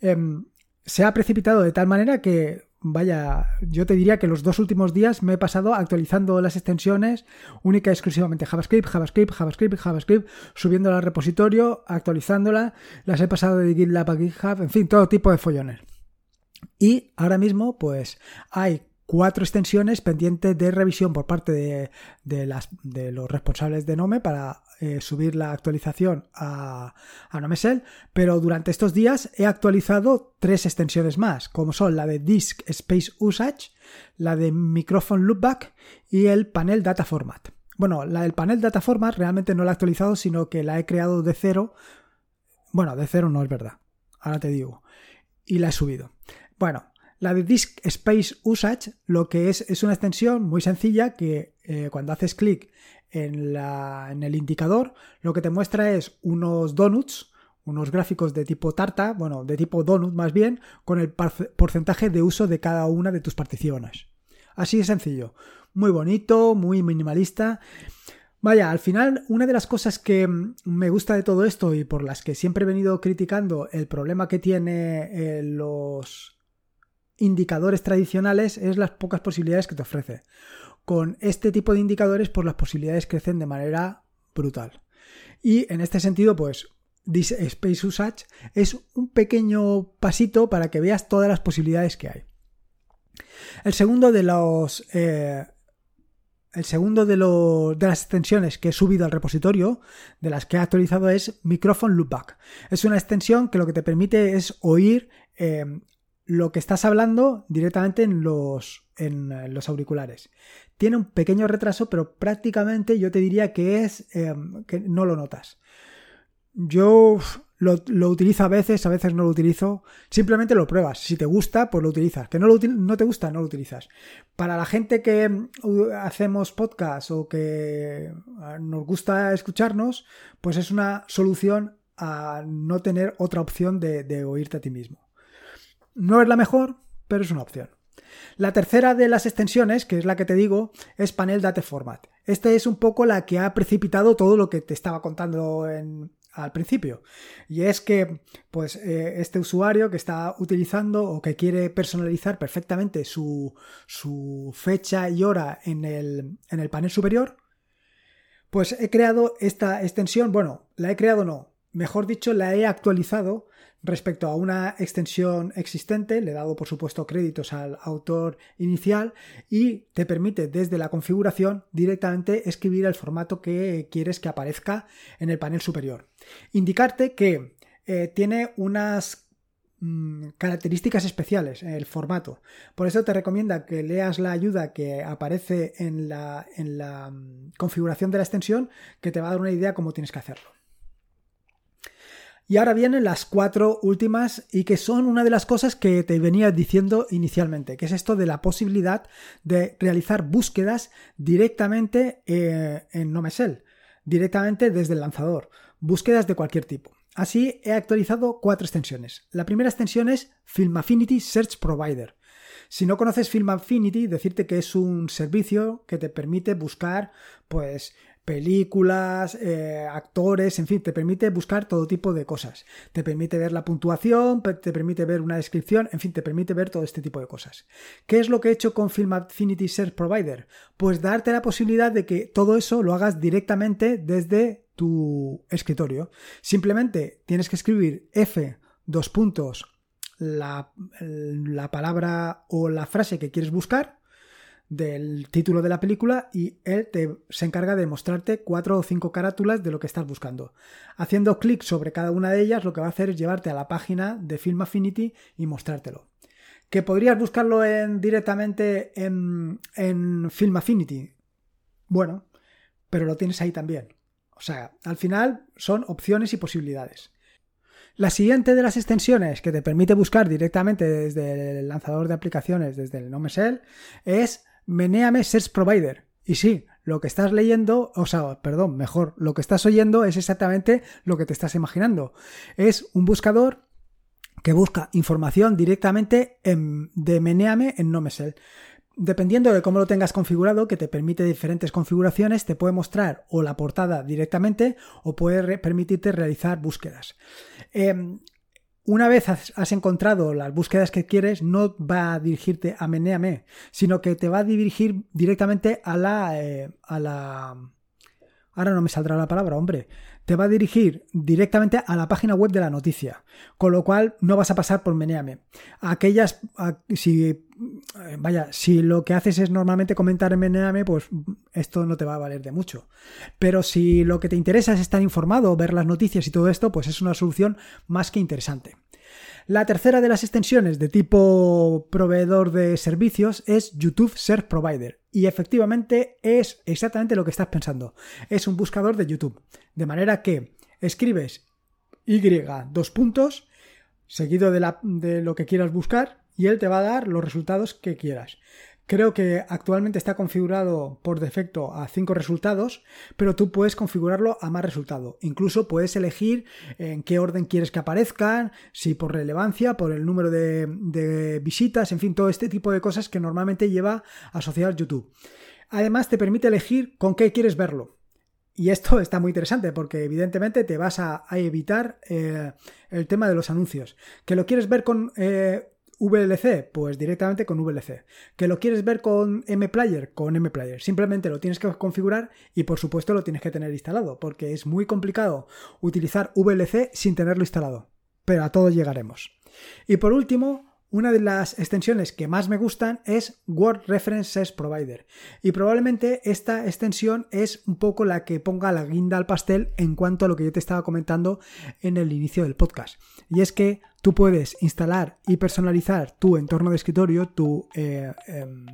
em, 0.00 0.46
se 0.84 1.04
ha 1.04 1.12
precipitado 1.12 1.62
de 1.62 1.72
tal 1.72 1.86
manera 1.86 2.20
que 2.20 2.68
vaya, 2.92 3.46
yo 3.60 3.86
te 3.86 3.94
diría 3.94 4.18
que 4.18 4.26
los 4.26 4.42
dos 4.42 4.58
últimos 4.58 4.94
días 4.94 5.22
me 5.22 5.34
he 5.34 5.38
pasado 5.38 5.74
actualizando 5.74 6.40
las 6.40 6.56
extensiones 6.56 7.24
única 7.62 7.90
y 7.90 7.92
exclusivamente 7.92 8.46
JavaScript, 8.46 8.88
JavaScript, 8.88 9.32
JavaScript, 9.32 9.76
JavaScript, 9.76 10.28
subiéndola 10.54 10.98
al 10.98 11.02
repositorio, 11.02 11.84
actualizándola, 11.86 12.74
las 13.04 13.20
he 13.20 13.28
pasado 13.28 13.58
de 13.58 13.74
GitLab 13.74 14.10
a 14.10 14.16
GitHub, 14.16 14.62
en 14.62 14.70
fin, 14.70 14.88
todo 14.88 15.08
tipo 15.08 15.30
de 15.30 15.38
follones. 15.38 15.80
Y 16.78 17.12
ahora 17.16 17.38
mismo, 17.38 17.78
pues 17.78 18.18
hay 18.50 18.82
cuatro 19.06 19.44
extensiones 19.44 20.00
pendientes 20.00 20.58
de 20.58 20.70
revisión 20.70 21.12
por 21.12 21.26
parte 21.26 21.52
de, 22.24 23.10
los 23.12 23.30
responsables 23.30 23.86
de 23.86 23.96
Nome 23.96 24.20
para 24.20 24.62
eh, 24.80 25.00
subir 25.00 25.36
la 25.36 25.52
actualización 25.52 26.28
a, 26.34 26.94
a 27.30 27.40
NomeSell, 27.40 27.84
pero 28.12 28.40
durante 28.40 28.70
estos 28.70 28.92
días 28.92 29.30
he 29.36 29.46
actualizado 29.46 30.34
tres 30.40 30.66
extensiones 30.66 31.18
más, 31.18 31.48
como 31.48 31.72
son 31.72 31.96
la 31.96 32.06
de 32.06 32.18
Disk 32.18 32.62
Space 32.68 33.12
Usage, 33.18 33.70
la 34.16 34.36
de 34.36 34.52
Microphone 34.52 35.24
Loopback 35.24 35.72
y 36.10 36.26
el 36.26 36.48
panel 36.48 36.82
Data 36.82 37.04
Format. 37.04 37.48
Bueno, 37.78 38.04
la 38.06 38.22
del 38.22 38.32
panel 38.32 38.60
Data 38.60 38.80
Format 38.80 39.16
realmente 39.16 39.54
no 39.54 39.64
la 39.64 39.70
he 39.70 39.72
actualizado, 39.72 40.16
sino 40.16 40.48
que 40.48 40.64
la 40.64 40.78
he 40.78 40.86
creado 40.86 41.22
de 41.22 41.34
cero. 41.34 41.74
Bueno, 42.72 42.96
de 42.96 43.06
cero 43.06 43.28
no 43.28 43.42
es 43.42 43.48
verdad, 43.48 43.78
ahora 44.18 44.40
te 44.40 44.48
digo. 44.48 44.82
Y 45.44 45.58
la 45.58 45.68
he 45.68 45.72
subido. 45.72 46.12
Bueno, 46.58 46.86
la 47.18 47.34
de 47.34 47.42
Disk 47.42 47.80
Space 47.84 48.36
Usage 48.42 48.92
lo 49.06 49.28
que 49.28 49.48
es 49.48 49.62
es 49.62 49.82
una 49.82 49.92
extensión 49.92 50.42
muy 50.42 50.60
sencilla 50.60 51.14
que 51.14 51.54
eh, 51.64 51.88
cuando 51.90 52.12
haces 52.12 52.34
clic 52.34 52.70
en, 53.10 53.56
en, 53.56 54.22
el 54.22 54.34
indicador 54.34 54.94
lo 55.22 55.32
que 55.32 55.40
te 55.40 55.50
muestra 55.50 55.92
es 55.92 56.18
unos 56.22 56.74
donuts, 56.74 57.32
unos 57.64 57.90
gráficos 57.90 58.32
de 58.32 58.44
tipo 58.44 58.72
tarta, 58.72 59.12
bueno, 59.12 59.44
de 59.44 59.56
tipo 59.56 59.82
donut 59.84 60.14
más 60.14 60.32
bien, 60.32 60.60
con 60.84 61.00
el 61.00 61.10
porcentaje 61.10 62.10
de 62.10 62.22
uso 62.22 62.46
de 62.46 62.60
cada 62.60 62.86
una 62.86 63.10
de 63.10 63.20
tus 63.20 63.34
particiones. 63.34 64.06
Así 64.54 64.78
de 64.78 64.84
sencillo. 64.84 65.34
Muy 65.74 65.90
bonito, 65.90 66.54
muy 66.54 66.82
minimalista. 66.82 67.60
Vaya, 68.40 68.70
al 68.70 68.78
final, 68.78 69.24
una 69.28 69.46
de 69.46 69.52
las 69.52 69.66
cosas 69.66 69.98
que 69.98 70.28
me 70.64 70.90
gusta 70.90 71.14
de 71.14 71.22
todo 71.22 71.44
esto 71.44 71.74
y 71.74 71.84
por 71.84 72.04
las 72.04 72.22
que 72.22 72.34
siempre 72.34 72.62
he 72.62 72.66
venido 72.66 73.00
criticando 73.00 73.68
el 73.72 73.88
problema 73.88 74.28
que 74.28 74.38
tiene 74.38 75.10
eh, 75.12 75.42
los 75.42 76.35
indicadores 77.18 77.82
tradicionales 77.82 78.58
es 78.58 78.76
las 78.76 78.90
pocas 78.90 79.20
posibilidades 79.20 79.66
que 79.66 79.74
te 79.74 79.82
ofrece. 79.82 80.22
Con 80.84 81.16
este 81.20 81.50
tipo 81.52 81.72
de 81.72 81.80
indicadores, 81.80 82.28
pues 82.28 82.44
las 82.44 82.54
posibilidades 82.54 83.06
crecen 83.06 83.38
de 83.38 83.46
manera 83.46 84.04
brutal. 84.34 84.82
Y 85.42 85.72
en 85.72 85.80
este 85.80 86.00
sentido, 86.00 86.36
pues 86.36 86.68
Space 87.06 87.86
Usage 87.86 88.26
es 88.54 88.76
un 88.94 89.08
pequeño 89.08 89.92
pasito 90.00 90.50
para 90.50 90.70
que 90.70 90.80
veas 90.80 91.08
todas 91.08 91.28
las 91.28 91.40
posibilidades 91.40 91.96
que 91.96 92.08
hay. 92.08 92.24
El 93.64 93.72
segundo 93.72 94.12
de 94.12 94.22
los. 94.22 94.84
Eh, 94.94 95.44
el 96.52 96.64
segundo 96.64 97.04
de, 97.04 97.16
de, 97.16 97.86
las 97.86 98.00
extensiones 98.00 98.56
que 98.56 98.70
he 98.70 98.72
subido 98.72 99.04
al 99.04 99.10
repositorio, 99.10 99.80
de 100.20 100.30
las 100.30 100.46
que 100.46 100.56
he 100.56 100.60
actualizado, 100.60 101.10
es 101.10 101.38
Microphone 101.42 101.96
Loopback. 101.96 102.38
Es 102.70 102.86
una 102.86 102.96
extensión 102.96 103.50
que 103.50 103.58
lo 103.58 103.66
que 103.66 103.74
te 103.74 103.82
permite 103.82 104.32
es 104.32 104.56
oír 104.60 105.10
eh, 105.36 105.66
lo 106.26 106.50
que 106.50 106.58
estás 106.58 106.84
hablando 106.84 107.46
directamente 107.48 108.02
en 108.02 108.22
los, 108.22 108.84
en 108.96 109.32
eh, 109.32 109.48
los 109.48 109.68
auriculares. 109.68 110.28
Tiene 110.76 110.96
un 110.96 111.04
pequeño 111.04 111.46
retraso, 111.46 111.88
pero 111.88 112.16
prácticamente 112.16 112.98
yo 112.98 113.10
te 113.10 113.20
diría 113.20 113.52
que 113.52 113.84
es 113.84 114.14
em, 114.14 114.64
que 114.64 114.80
no 114.80 115.06
lo 115.06 115.16
notas. 115.16 115.58
Yo 116.52 117.18
lo, 117.58 118.10
utilizo 118.10 118.44
a 118.44 118.48
veces, 118.48 118.84
a 118.84 118.88
veces 118.88 119.14
no 119.14 119.22
lo 119.22 119.28
utilizo. 119.28 119.84
Simplemente 120.10 120.54
lo 120.54 120.66
pruebas. 120.66 120.98
Si 120.98 121.16
te 121.16 121.26
gusta, 121.26 121.70
pues 121.70 121.82
lo 121.82 121.90
utilizas. 121.90 122.28
Que 122.28 122.38
no, 122.38 122.46
lo, 122.48 122.58
no 122.58 122.96
te 122.96 123.04
gusta, 123.04 123.30
no 123.30 123.40
lo 123.40 123.46
utilizas. 123.46 123.88
Para 124.34 124.56
la 124.56 124.66
gente 124.66 125.02
que 125.02 125.30
uh, 125.62 125.90
hacemos 125.92 126.52
podcast 126.52 127.10
o 127.10 127.28
que 127.28 128.12
ah, 128.40 128.58
nos 128.60 128.84
gusta 128.84 129.32
escucharnos, 129.32 130.06
pues 130.40 130.56
es 130.56 130.70
una 130.70 131.04
solución 131.06 131.76
a 131.96 132.42
no 132.46 132.80
tener 132.80 133.14
otra 133.18 133.40
opción 133.40 133.80
de 133.80 134.24
oírte 134.24 134.58
a 134.58 134.60
ti 134.60 134.68
mismo. 134.68 135.05
No 135.96 136.20
es 136.20 136.28
la 136.28 136.36
mejor, 136.36 136.76
pero 137.08 137.24
es 137.24 137.30
una 137.30 137.40
opción. 137.40 137.70
La 138.36 138.52
tercera 138.52 138.94
de 138.94 139.08
las 139.08 139.24
extensiones, 139.24 139.86
que 139.86 139.98
es 139.98 140.04
la 140.04 140.14
que 140.14 140.26
te 140.26 140.34
digo, 140.34 140.70
es 140.98 141.12
Panel 141.12 141.40
Data 141.40 141.62
Format. 141.62 142.06
Esta 142.26 142.50
es 142.50 142.66
un 142.66 142.76
poco 142.76 143.06
la 143.06 143.24
que 143.24 143.38
ha 143.38 143.54
precipitado 143.54 144.14
todo 144.14 144.36
lo 144.36 144.50
que 144.50 144.60
te 144.60 144.74
estaba 144.74 145.00
contando 145.00 145.64
al 145.64 146.52
principio. 146.52 147.02
Y 147.48 147.62
es 147.62 147.80
que, 147.80 148.20
pues, 148.50 148.76
eh, 148.76 149.22
este 149.22 149.38
usuario 149.38 149.88
que 149.88 149.96
está 149.96 150.34
utilizando 150.38 151.02
o 151.04 151.22
que 151.22 151.34
quiere 151.34 151.70
personalizar 151.70 152.38
perfectamente 152.38 153.06
su, 153.06 153.54
su 153.86 154.52
fecha 154.54 155.08
y 155.08 155.24
hora 155.24 155.60
en 155.64 155.86
el, 155.86 156.38
en 156.50 156.60
el 156.60 156.68
panel 156.68 156.90
superior, 156.90 157.38
pues 158.50 158.72
he 158.78 158.90
creado 158.90 159.34
esta 159.40 159.82
extensión. 159.82 160.30
Bueno, 160.30 160.68
la 160.76 160.90
he 160.90 160.96
creado 160.96 161.24
no 161.24 161.56
mejor 161.76 162.06
dicho, 162.06 162.32
la 162.32 162.54
he 162.54 162.64
actualizado 162.64 163.48
respecto 163.86 164.28
a 164.28 164.34
una 164.34 164.74
extensión 164.78 165.52
existente, 165.56 166.20
le 166.20 166.32
he 166.32 166.34
dado 166.34 166.56
por 166.56 166.68
supuesto 166.68 167.06
créditos 167.06 167.52
al 167.52 167.78
autor 167.82 168.38
inicial 168.58 169.14
y 169.48 169.86
te 169.94 170.06
permite 170.06 170.48
desde 170.48 170.78
la 170.78 170.88
configuración 170.88 171.64
directamente 171.72 172.48
escribir 172.48 172.86
el 172.86 172.94
formato 172.94 173.40
que 173.40 173.88
quieres 173.90 174.20
que 174.20 174.28
aparezca 174.28 174.86
en 175.18 175.30
el 175.30 175.38
panel 175.38 175.60
superior. 175.60 176.08
Indicarte 176.52 177.14
que 177.14 177.56
eh, 177.86 178.08
tiene 178.14 178.52
unas 178.56 179.28
mm, 179.80 180.30
características 180.38 181.04
especiales 181.04 181.62
el 181.62 181.86
formato. 181.86 182.40
Por 182.74 182.86
eso 182.86 183.04
te 183.04 183.12
recomienda 183.12 183.64
que 183.64 183.82
leas 183.82 184.18
la 184.18 184.32
ayuda 184.32 184.72
que 184.72 185.02
aparece 185.02 185.74
en 185.78 186.08
la, 186.08 186.46
en 186.56 186.78
la 186.78 187.10
mm, 187.10 187.52
configuración 187.56 188.10
de 188.10 188.18
la 188.18 188.24
extensión 188.24 188.70
que 189.00 189.12
te 189.12 189.20
va 189.20 189.28
a 189.28 189.30
dar 189.30 189.40
una 189.40 189.52
idea 189.52 189.74
cómo 189.74 189.92
tienes 189.92 190.12
que 190.12 190.18
hacerlo. 190.18 190.56
Y 192.48 192.58
ahora 192.58 192.74
vienen 192.74 193.02
las 193.02 193.24
cuatro 193.24 193.80
últimas 193.82 194.46
y 194.52 194.62
que 194.64 194.76
son 194.76 195.06
una 195.06 195.24
de 195.24 195.30
las 195.30 195.46
cosas 195.46 195.74
que 195.74 196.04
te 196.04 196.20
venía 196.20 196.52
diciendo 196.52 197.06
inicialmente, 197.10 197.76
que 197.76 197.86
es 197.86 197.92
esto 197.92 198.14
de 198.14 198.26
la 198.26 198.40
posibilidad 198.40 199.08
de 199.42 199.76
realizar 199.80 200.22
búsquedas 200.22 200.90
directamente 201.16 202.22
eh, 202.26 202.86
en 202.92 203.12
Nomesel, 203.12 203.64
directamente 204.04 204.70
desde 204.70 204.94
el 204.94 205.00
lanzador, 205.00 205.50
búsquedas 205.80 206.28
de 206.28 206.36
cualquier 206.36 206.64
tipo. 206.64 206.92
Así 207.16 207.60
he 207.64 207.72
actualizado 207.72 208.40
cuatro 208.40 208.64
extensiones. 208.64 209.26
La 209.32 209.46
primera 209.46 209.70
extensión 209.70 210.08
es 210.08 210.30
Film 210.44 210.76
Affinity 210.76 211.18
Search 211.18 211.58
Provider. 211.58 212.14
Si 212.68 212.86
no 212.86 212.96
conoces 212.96 213.30
Film 213.30 213.48
Affinity, 213.50 214.06
decirte 214.06 214.46
que 214.46 214.58
es 214.58 214.74
un 214.74 215.08
servicio 215.08 215.84
que 215.88 215.98
te 215.98 216.08
permite 216.08 216.54
buscar, 216.54 217.12
pues, 217.48 217.94
películas, 218.26 219.36
eh, 219.36 219.86
actores, 219.88 220.58
en 220.58 220.66
fin, 220.66 220.82
te 220.82 220.92
permite 220.92 221.30
buscar 221.30 221.66
todo 221.66 221.86
tipo 221.86 222.12
de 222.12 222.26
cosas. 222.26 222.66
Te 222.92 223.04
permite 223.04 223.38
ver 223.38 223.52
la 223.52 223.64
puntuación, 223.64 224.42
te 224.42 224.72
permite 224.72 225.04
ver 225.04 225.22
una 225.22 225.36
descripción, 225.36 225.88
en 225.92 226.00
fin, 226.00 226.12
te 226.12 226.22
permite 226.22 226.52
ver 226.52 226.68
todo 226.68 226.82
este 226.82 227.00
tipo 227.00 227.20
de 227.20 227.28
cosas. 227.28 227.66
¿Qué 228.04 228.18
es 228.18 228.28
lo 228.28 228.40
que 228.40 228.48
he 228.48 228.52
hecho 228.52 228.74
con 228.74 228.90
Film 228.90 229.12
Affinity 229.12 229.68
Search 229.68 229.94
Provider? 229.94 230.48
Pues 230.76 231.00
darte 231.00 231.30
la 231.30 231.40
posibilidad 231.40 231.92
de 231.92 232.04
que 232.04 232.26
todo 232.26 232.56
eso 232.56 232.82
lo 232.82 232.94
hagas 232.94 233.20
directamente 233.20 233.96
desde 233.96 234.66
tu 234.74 235.44
escritorio. 235.48 236.10
Simplemente 236.42 237.22
tienes 237.26 237.48
que 237.48 237.56
escribir 237.56 238.10
F 238.12 238.58
dos 238.86 239.08
puntos 239.08 239.64
la, 240.18 240.72
la 241.00 241.70
palabra 241.70 242.44
o 242.48 242.68
la 242.68 242.86
frase 242.86 243.20
que 243.20 243.30
quieres 243.30 243.52
buscar 243.52 243.95
del 244.68 245.28
título 245.30 245.62
de 245.62 245.68
la 245.68 245.80
película 245.80 246.28
y 246.32 246.58
él 246.64 246.88
te, 246.92 247.16
se 247.28 247.46
encarga 247.46 247.76
de 247.76 247.86
mostrarte 247.86 248.40
cuatro 248.40 248.78
o 248.78 248.82
cinco 248.82 249.12
carátulas 249.12 249.62
de 249.62 249.70
lo 249.70 249.78
que 249.78 249.86
estás 249.86 250.06
buscando. 250.06 250.52
Haciendo 250.96 251.38
clic 251.38 251.62
sobre 251.62 251.92
cada 251.92 252.10
una 252.10 252.30
de 252.30 252.40
ellas 252.40 252.64
lo 252.64 252.72
que 252.72 252.80
va 252.80 252.86
a 252.86 252.90
hacer 252.90 253.10
es 253.10 253.16
llevarte 253.16 253.50
a 253.50 253.54
la 253.54 253.68
página 253.68 254.18
de 254.20 254.38
Film 254.38 254.60
Affinity 254.62 255.14
y 255.36 255.46
mostrártelo. 255.46 256.08
¿Que 256.68 256.82
podrías 256.82 257.18
buscarlo 257.18 257.64
en, 257.64 258.00
directamente 258.00 258.92
en, 259.00 259.60
en 259.76 260.30
Film 260.30 260.56
Affinity? 260.56 261.12
Bueno, 261.86 262.26
pero 262.90 263.04
lo 263.04 263.16
tienes 263.16 263.40
ahí 263.40 263.52
también. 263.52 263.94
O 264.34 264.40
sea, 264.40 264.72
al 264.84 264.96
final 264.96 265.46
son 265.56 265.84
opciones 265.86 266.32
y 266.32 266.38
posibilidades. 266.38 267.12
La 267.94 268.10
siguiente 268.10 268.54
de 268.54 268.62
las 268.62 268.76
extensiones 268.76 269.40
que 269.40 269.52
te 269.52 269.62
permite 269.62 269.94
buscar 269.94 270.28
directamente 270.28 270.84
desde 270.84 271.60
el 271.60 271.68
lanzador 271.68 272.08
de 272.08 272.14
aplicaciones, 272.14 272.76
desde 272.76 272.98
el 272.98 273.10
NoMesel, 273.10 273.62
es 274.04 274.44
Meneame 274.66 275.24
Search 275.24 275.50
Provider. 275.50 276.04
Y 276.24 276.34
sí, 276.34 276.66
lo 276.82 277.00
que 277.00 277.06
estás 277.06 277.32
leyendo, 277.32 277.92
o 277.94 278.06
sea, 278.06 278.42
perdón, 278.42 278.76
mejor, 278.76 279.14
lo 279.16 279.34
que 279.34 279.40
estás 279.40 279.64
oyendo 279.66 280.04
es 280.04 280.16
exactamente 280.16 280.82
lo 281.04 281.16
que 281.16 281.26
te 281.26 281.32
estás 281.32 281.54
imaginando. 281.54 282.12
Es 282.56 282.88
un 282.92 283.04
buscador 283.04 283.66
que 284.42 284.52
busca 284.52 284.90
información 284.92 285.56
directamente 285.56 286.38
de 286.44 287.20
Meneame 287.20 287.74
en 287.78 287.90
Nomesel. 287.90 288.36
Dependiendo 288.96 289.52
de 289.52 289.60
cómo 289.60 289.78
lo 289.78 289.86
tengas 289.86 290.12
configurado, 290.12 290.68
que 290.68 290.76
te 290.76 290.88
permite 290.88 291.24
diferentes 291.24 291.72
configuraciones, 291.72 292.46
te 292.46 292.54
puede 292.54 292.72
mostrar 292.72 293.26
o 293.28 293.42
la 293.42 293.56
portada 293.56 294.02
directamente 294.02 294.76
o 295.02 295.16
puede 295.16 295.58
permitirte 295.58 296.12
realizar 296.12 296.62
búsquedas. 296.62 297.16
Em, 297.72 298.20
una 298.86 299.08
vez 299.08 299.28
has, 299.28 299.72
encontrado 299.72 300.32
las 300.32 300.54
búsquedas 300.54 300.90
que 300.90 301.06
quieres, 301.06 301.42
no 301.42 301.76
va 301.78 302.14
a 302.14 302.20
dirigirte 302.20 302.76
a 302.78 302.86
Meneame, 302.86 303.44
sino 303.70 304.00
que 304.00 304.14
te 304.14 304.28
va 304.28 304.38
a 304.38 304.44
dirigir 304.44 305.04
directamente 305.12 305.80
a 305.84 305.96
la, 305.96 306.40
eh, 306.40 306.70
a 306.82 306.98
la. 307.00 307.56
Ahora 308.56 308.72
no 308.72 308.80
me 308.80 308.88
saldrá 308.88 309.16
la 309.16 309.28
palabra, 309.28 309.56
hombre. 309.56 309.86
Te 310.24 310.34
va 310.34 310.44
a 310.44 310.48
dirigir 310.48 311.04
directamente 311.12 311.80
a 311.86 311.94
la 311.94 312.08
página 312.08 312.34
web 312.34 312.50
de 312.50 312.60
la 312.60 312.70
noticia, 312.70 313.22
con 313.58 313.70
lo 313.70 313.84
cual 313.84 314.16
no 314.20 314.34
vas 314.34 314.50
a 314.50 314.54
pasar 314.54 314.82
por 314.82 314.94
Meneame. 314.94 315.38
Aquellas, 315.80 316.40
si 316.88 317.26
eh, 317.26 318.16
vaya, 318.18 318.48
si 318.52 318.82
lo 318.82 319.04
que 319.04 319.12
haces 319.12 319.38
es 319.38 319.50
normalmente 319.50 319.94
comentar 319.94 320.32
en 320.32 320.38
Meneame, 320.38 320.86
pues 320.86 321.08
esto 321.52 321.84
no 321.84 321.98
te 321.98 322.06
va 322.06 322.14
a 322.14 322.18
valer 322.18 322.40
de 322.40 322.50
mucho. 322.50 322.88
Pero 323.38 323.62
si 323.62 324.04
lo 324.04 324.20
que 324.20 324.30
te 324.30 324.36
interesa 324.36 324.72
es 324.72 324.80
estar 324.80 325.02
informado, 325.02 325.54
ver 325.54 325.74
las 325.74 325.86
noticias 325.86 326.26
y 326.26 326.30
todo 326.30 326.48
esto, 326.48 326.72
pues 326.72 326.86
es 326.88 327.02
una 327.02 327.12
solución 327.12 327.58
más 327.86 328.10
que 328.10 328.20
interesante. 328.20 328.76
La 329.48 329.64
tercera 329.64 330.00
de 330.00 330.08
las 330.08 330.24
extensiones 330.24 330.80
de 330.80 330.88
tipo 330.88 331.86
proveedor 331.92 332.50
de 332.50 332.76
servicios 332.76 333.44
es 333.46 333.70
YouTube 333.78 334.16
Search 334.16 334.48
Provider. 334.48 335.00
Y 335.12 335.26
efectivamente 335.26 336.16
es 336.22 336.62
exactamente 336.66 337.14
lo 337.14 337.24
que 337.24 337.30
estás 337.30 337.46
pensando. 337.46 337.94
Es 338.28 338.48
un 338.48 338.56
buscador 338.56 338.96
de 338.96 339.06
YouTube. 339.06 339.40
De 339.76 339.86
manera 339.86 340.22
que 340.22 340.56
escribes 340.80 341.46
Y 342.04 342.20
dos 342.72 342.90
puntos, 342.90 343.46
seguido 344.08 344.50
de, 344.50 344.74
de 344.82 345.22
lo 345.22 345.36
que 345.36 345.46
quieras 345.46 345.72
buscar, 345.72 346.24
y 346.36 346.48
él 346.48 346.58
te 346.58 346.66
va 346.66 346.80
a 346.80 346.82
dar 346.82 347.06
los 347.06 347.22
resultados 347.22 347.72
que 347.72 347.96
quieras. 347.96 348.38
Creo 348.86 349.14
que 349.14 349.44
actualmente 349.48 349.98
está 349.98 350.14
configurado 350.14 351.00
por 351.02 351.18
defecto 351.18 351.74
a 351.74 351.88
5 351.88 352.14
resultados, 352.14 352.84
pero 353.16 353.34
tú 353.34 353.50
puedes 353.50 353.74
configurarlo 353.74 354.38
a 354.40 354.48
más 354.48 354.64
resultados. 354.64 355.16
Incluso 355.22 355.66
puedes 355.66 355.96
elegir 355.96 356.44
en 356.78 357.02
qué 357.02 357.18
orden 357.18 357.46
quieres 357.46 357.72
que 357.72 357.80
aparezcan, 357.80 358.52
si 358.72 358.94
por 358.94 359.12
relevancia, 359.12 359.76
por 359.76 359.90
el 359.90 360.06
número 360.06 360.30
de, 360.30 361.40
visitas, 361.42 361.90
en 361.90 361.98
fin, 361.98 362.14
todo 362.14 362.28
este 362.28 362.48
tipo 362.48 362.70
de 362.70 362.80
cosas 362.80 363.08
que 363.08 363.18
normalmente 363.18 363.70
lleva 363.70 364.04
a 364.32 364.38
asociar 364.38 364.76
YouTube. 364.76 365.12
Además, 365.68 366.08
te 366.08 366.16
permite 366.16 366.46
elegir 366.46 366.96
con 366.96 367.16
qué 367.16 367.32
quieres 367.32 367.56
verlo. 367.56 367.96
Y 368.54 368.70
esto 368.70 369.00
está 369.00 369.18
muy 369.18 369.30
interesante 369.30 369.72
porque 369.72 370.04
evidentemente 370.04 370.62
te 370.62 370.78
vas 370.78 371.00
a, 371.00 371.24
evitar 371.32 371.98
eh, 372.08 372.52
el 372.90 373.08
tema 373.08 373.28
de 373.28 373.34
los 373.34 373.50
anuncios. 373.50 373.96
Que 374.24 374.36
lo 374.36 374.46
quieres 374.46 374.68
ver 374.68 374.84
con 374.84 375.12
eh, 375.16 375.72
VLC, 375.98 376.70
pues 376.72 376.98
directamente 376.98 377.46
con 377.46 377.60
VLC. 377.60 378.04
¿Que 378.36 378.48
lo 378.48 378.58
quieres 378.58 378.84
ver 378.84 379.00
con 379.00 379.44
MPlayer? 379.48 380.12
Con 380.12 380.38
MPlayer. 380.38 380.82
Simplemente 380.82 381.30
lo 381.30 381.40
tienes 381.40 381.58
que 381.58 381.72
configurar 381.74 382.30
y 382.54 382.64
por 382.64 382.78
supuesto 382.78 383.14
lo 383.14 383.24
tienes 383.24 383.42
que 383.42 383.50
tener 383.50 383.72
instalado, 383.72 384.18
porque 384.20 384.52
es 384.52 384.66
muy 384.66 384.86
complicado 384.86 385.46
utilizar 385.80 386.32
VLC 386.34 386.90
sin 386.92 387.14
tenerlo 387.14 387.42
instalado. 387.42 387.88
Pero 388.24 388.44
a 388.44 388.52
todo 388.52 388.70
llegaremos. 388.70 389.32
Y 389.86 389.96
por 389.96 390.12
último, 390.12 390.65
una 390.96 391.12
de 391.12 391.20
las 391.20 391.58
extensiones 391.58 392.10
que 392.10 392.26
más 392.26 392.48
me 392.48 392.56
gustan 392.56 393.00
es 393.04 393.42
Word 393.46 393.82
References 393.86 394.50
Provider. 394.50 395.06
Y 395.42 395.52
probablemente 395.52 396.22
esta 396.24 396.64
extensión 396.64 397.26
es 397.30 397.62
un 397.66 397.76
poco 397.76 398.06
la 398.06 398.24
que 398.24 398.40
ponga 398.40 398.72
la 398.72 398.86
guinda 398.86 399.18
al 399.18 399.26
pastel 399.26 399.74
en 399.76 399.94
cuanto 399.94 400.24
a 400.24 400.28
lo 400.28 400.36
que 400.36 400.44
yo 400.44 400.52
te 400.52 400.58
estaba 400.58 400.84
comentando 400.84 401.38
en 401.82 401.98
el 401.98 402.14
inicio 402.14 402.44
del 402.44 402.56
podcast. 402.56 402.98
Y 403.28 403.42
es 403.42 403.52
que 403.52 403.82
tú 404.00 404.14
puedes 404.14 404.56
instalar 404.62 405.18
y 405.26 405.36
personalizar 405.36 406.16
tu 406.18 406.38
entorno 406.38 406.70
de 406.70 406.76
escritorio, 406.76 407.28
tu, 407.28 407.68
eh, 407.74 408.14
em, 408.26 408.64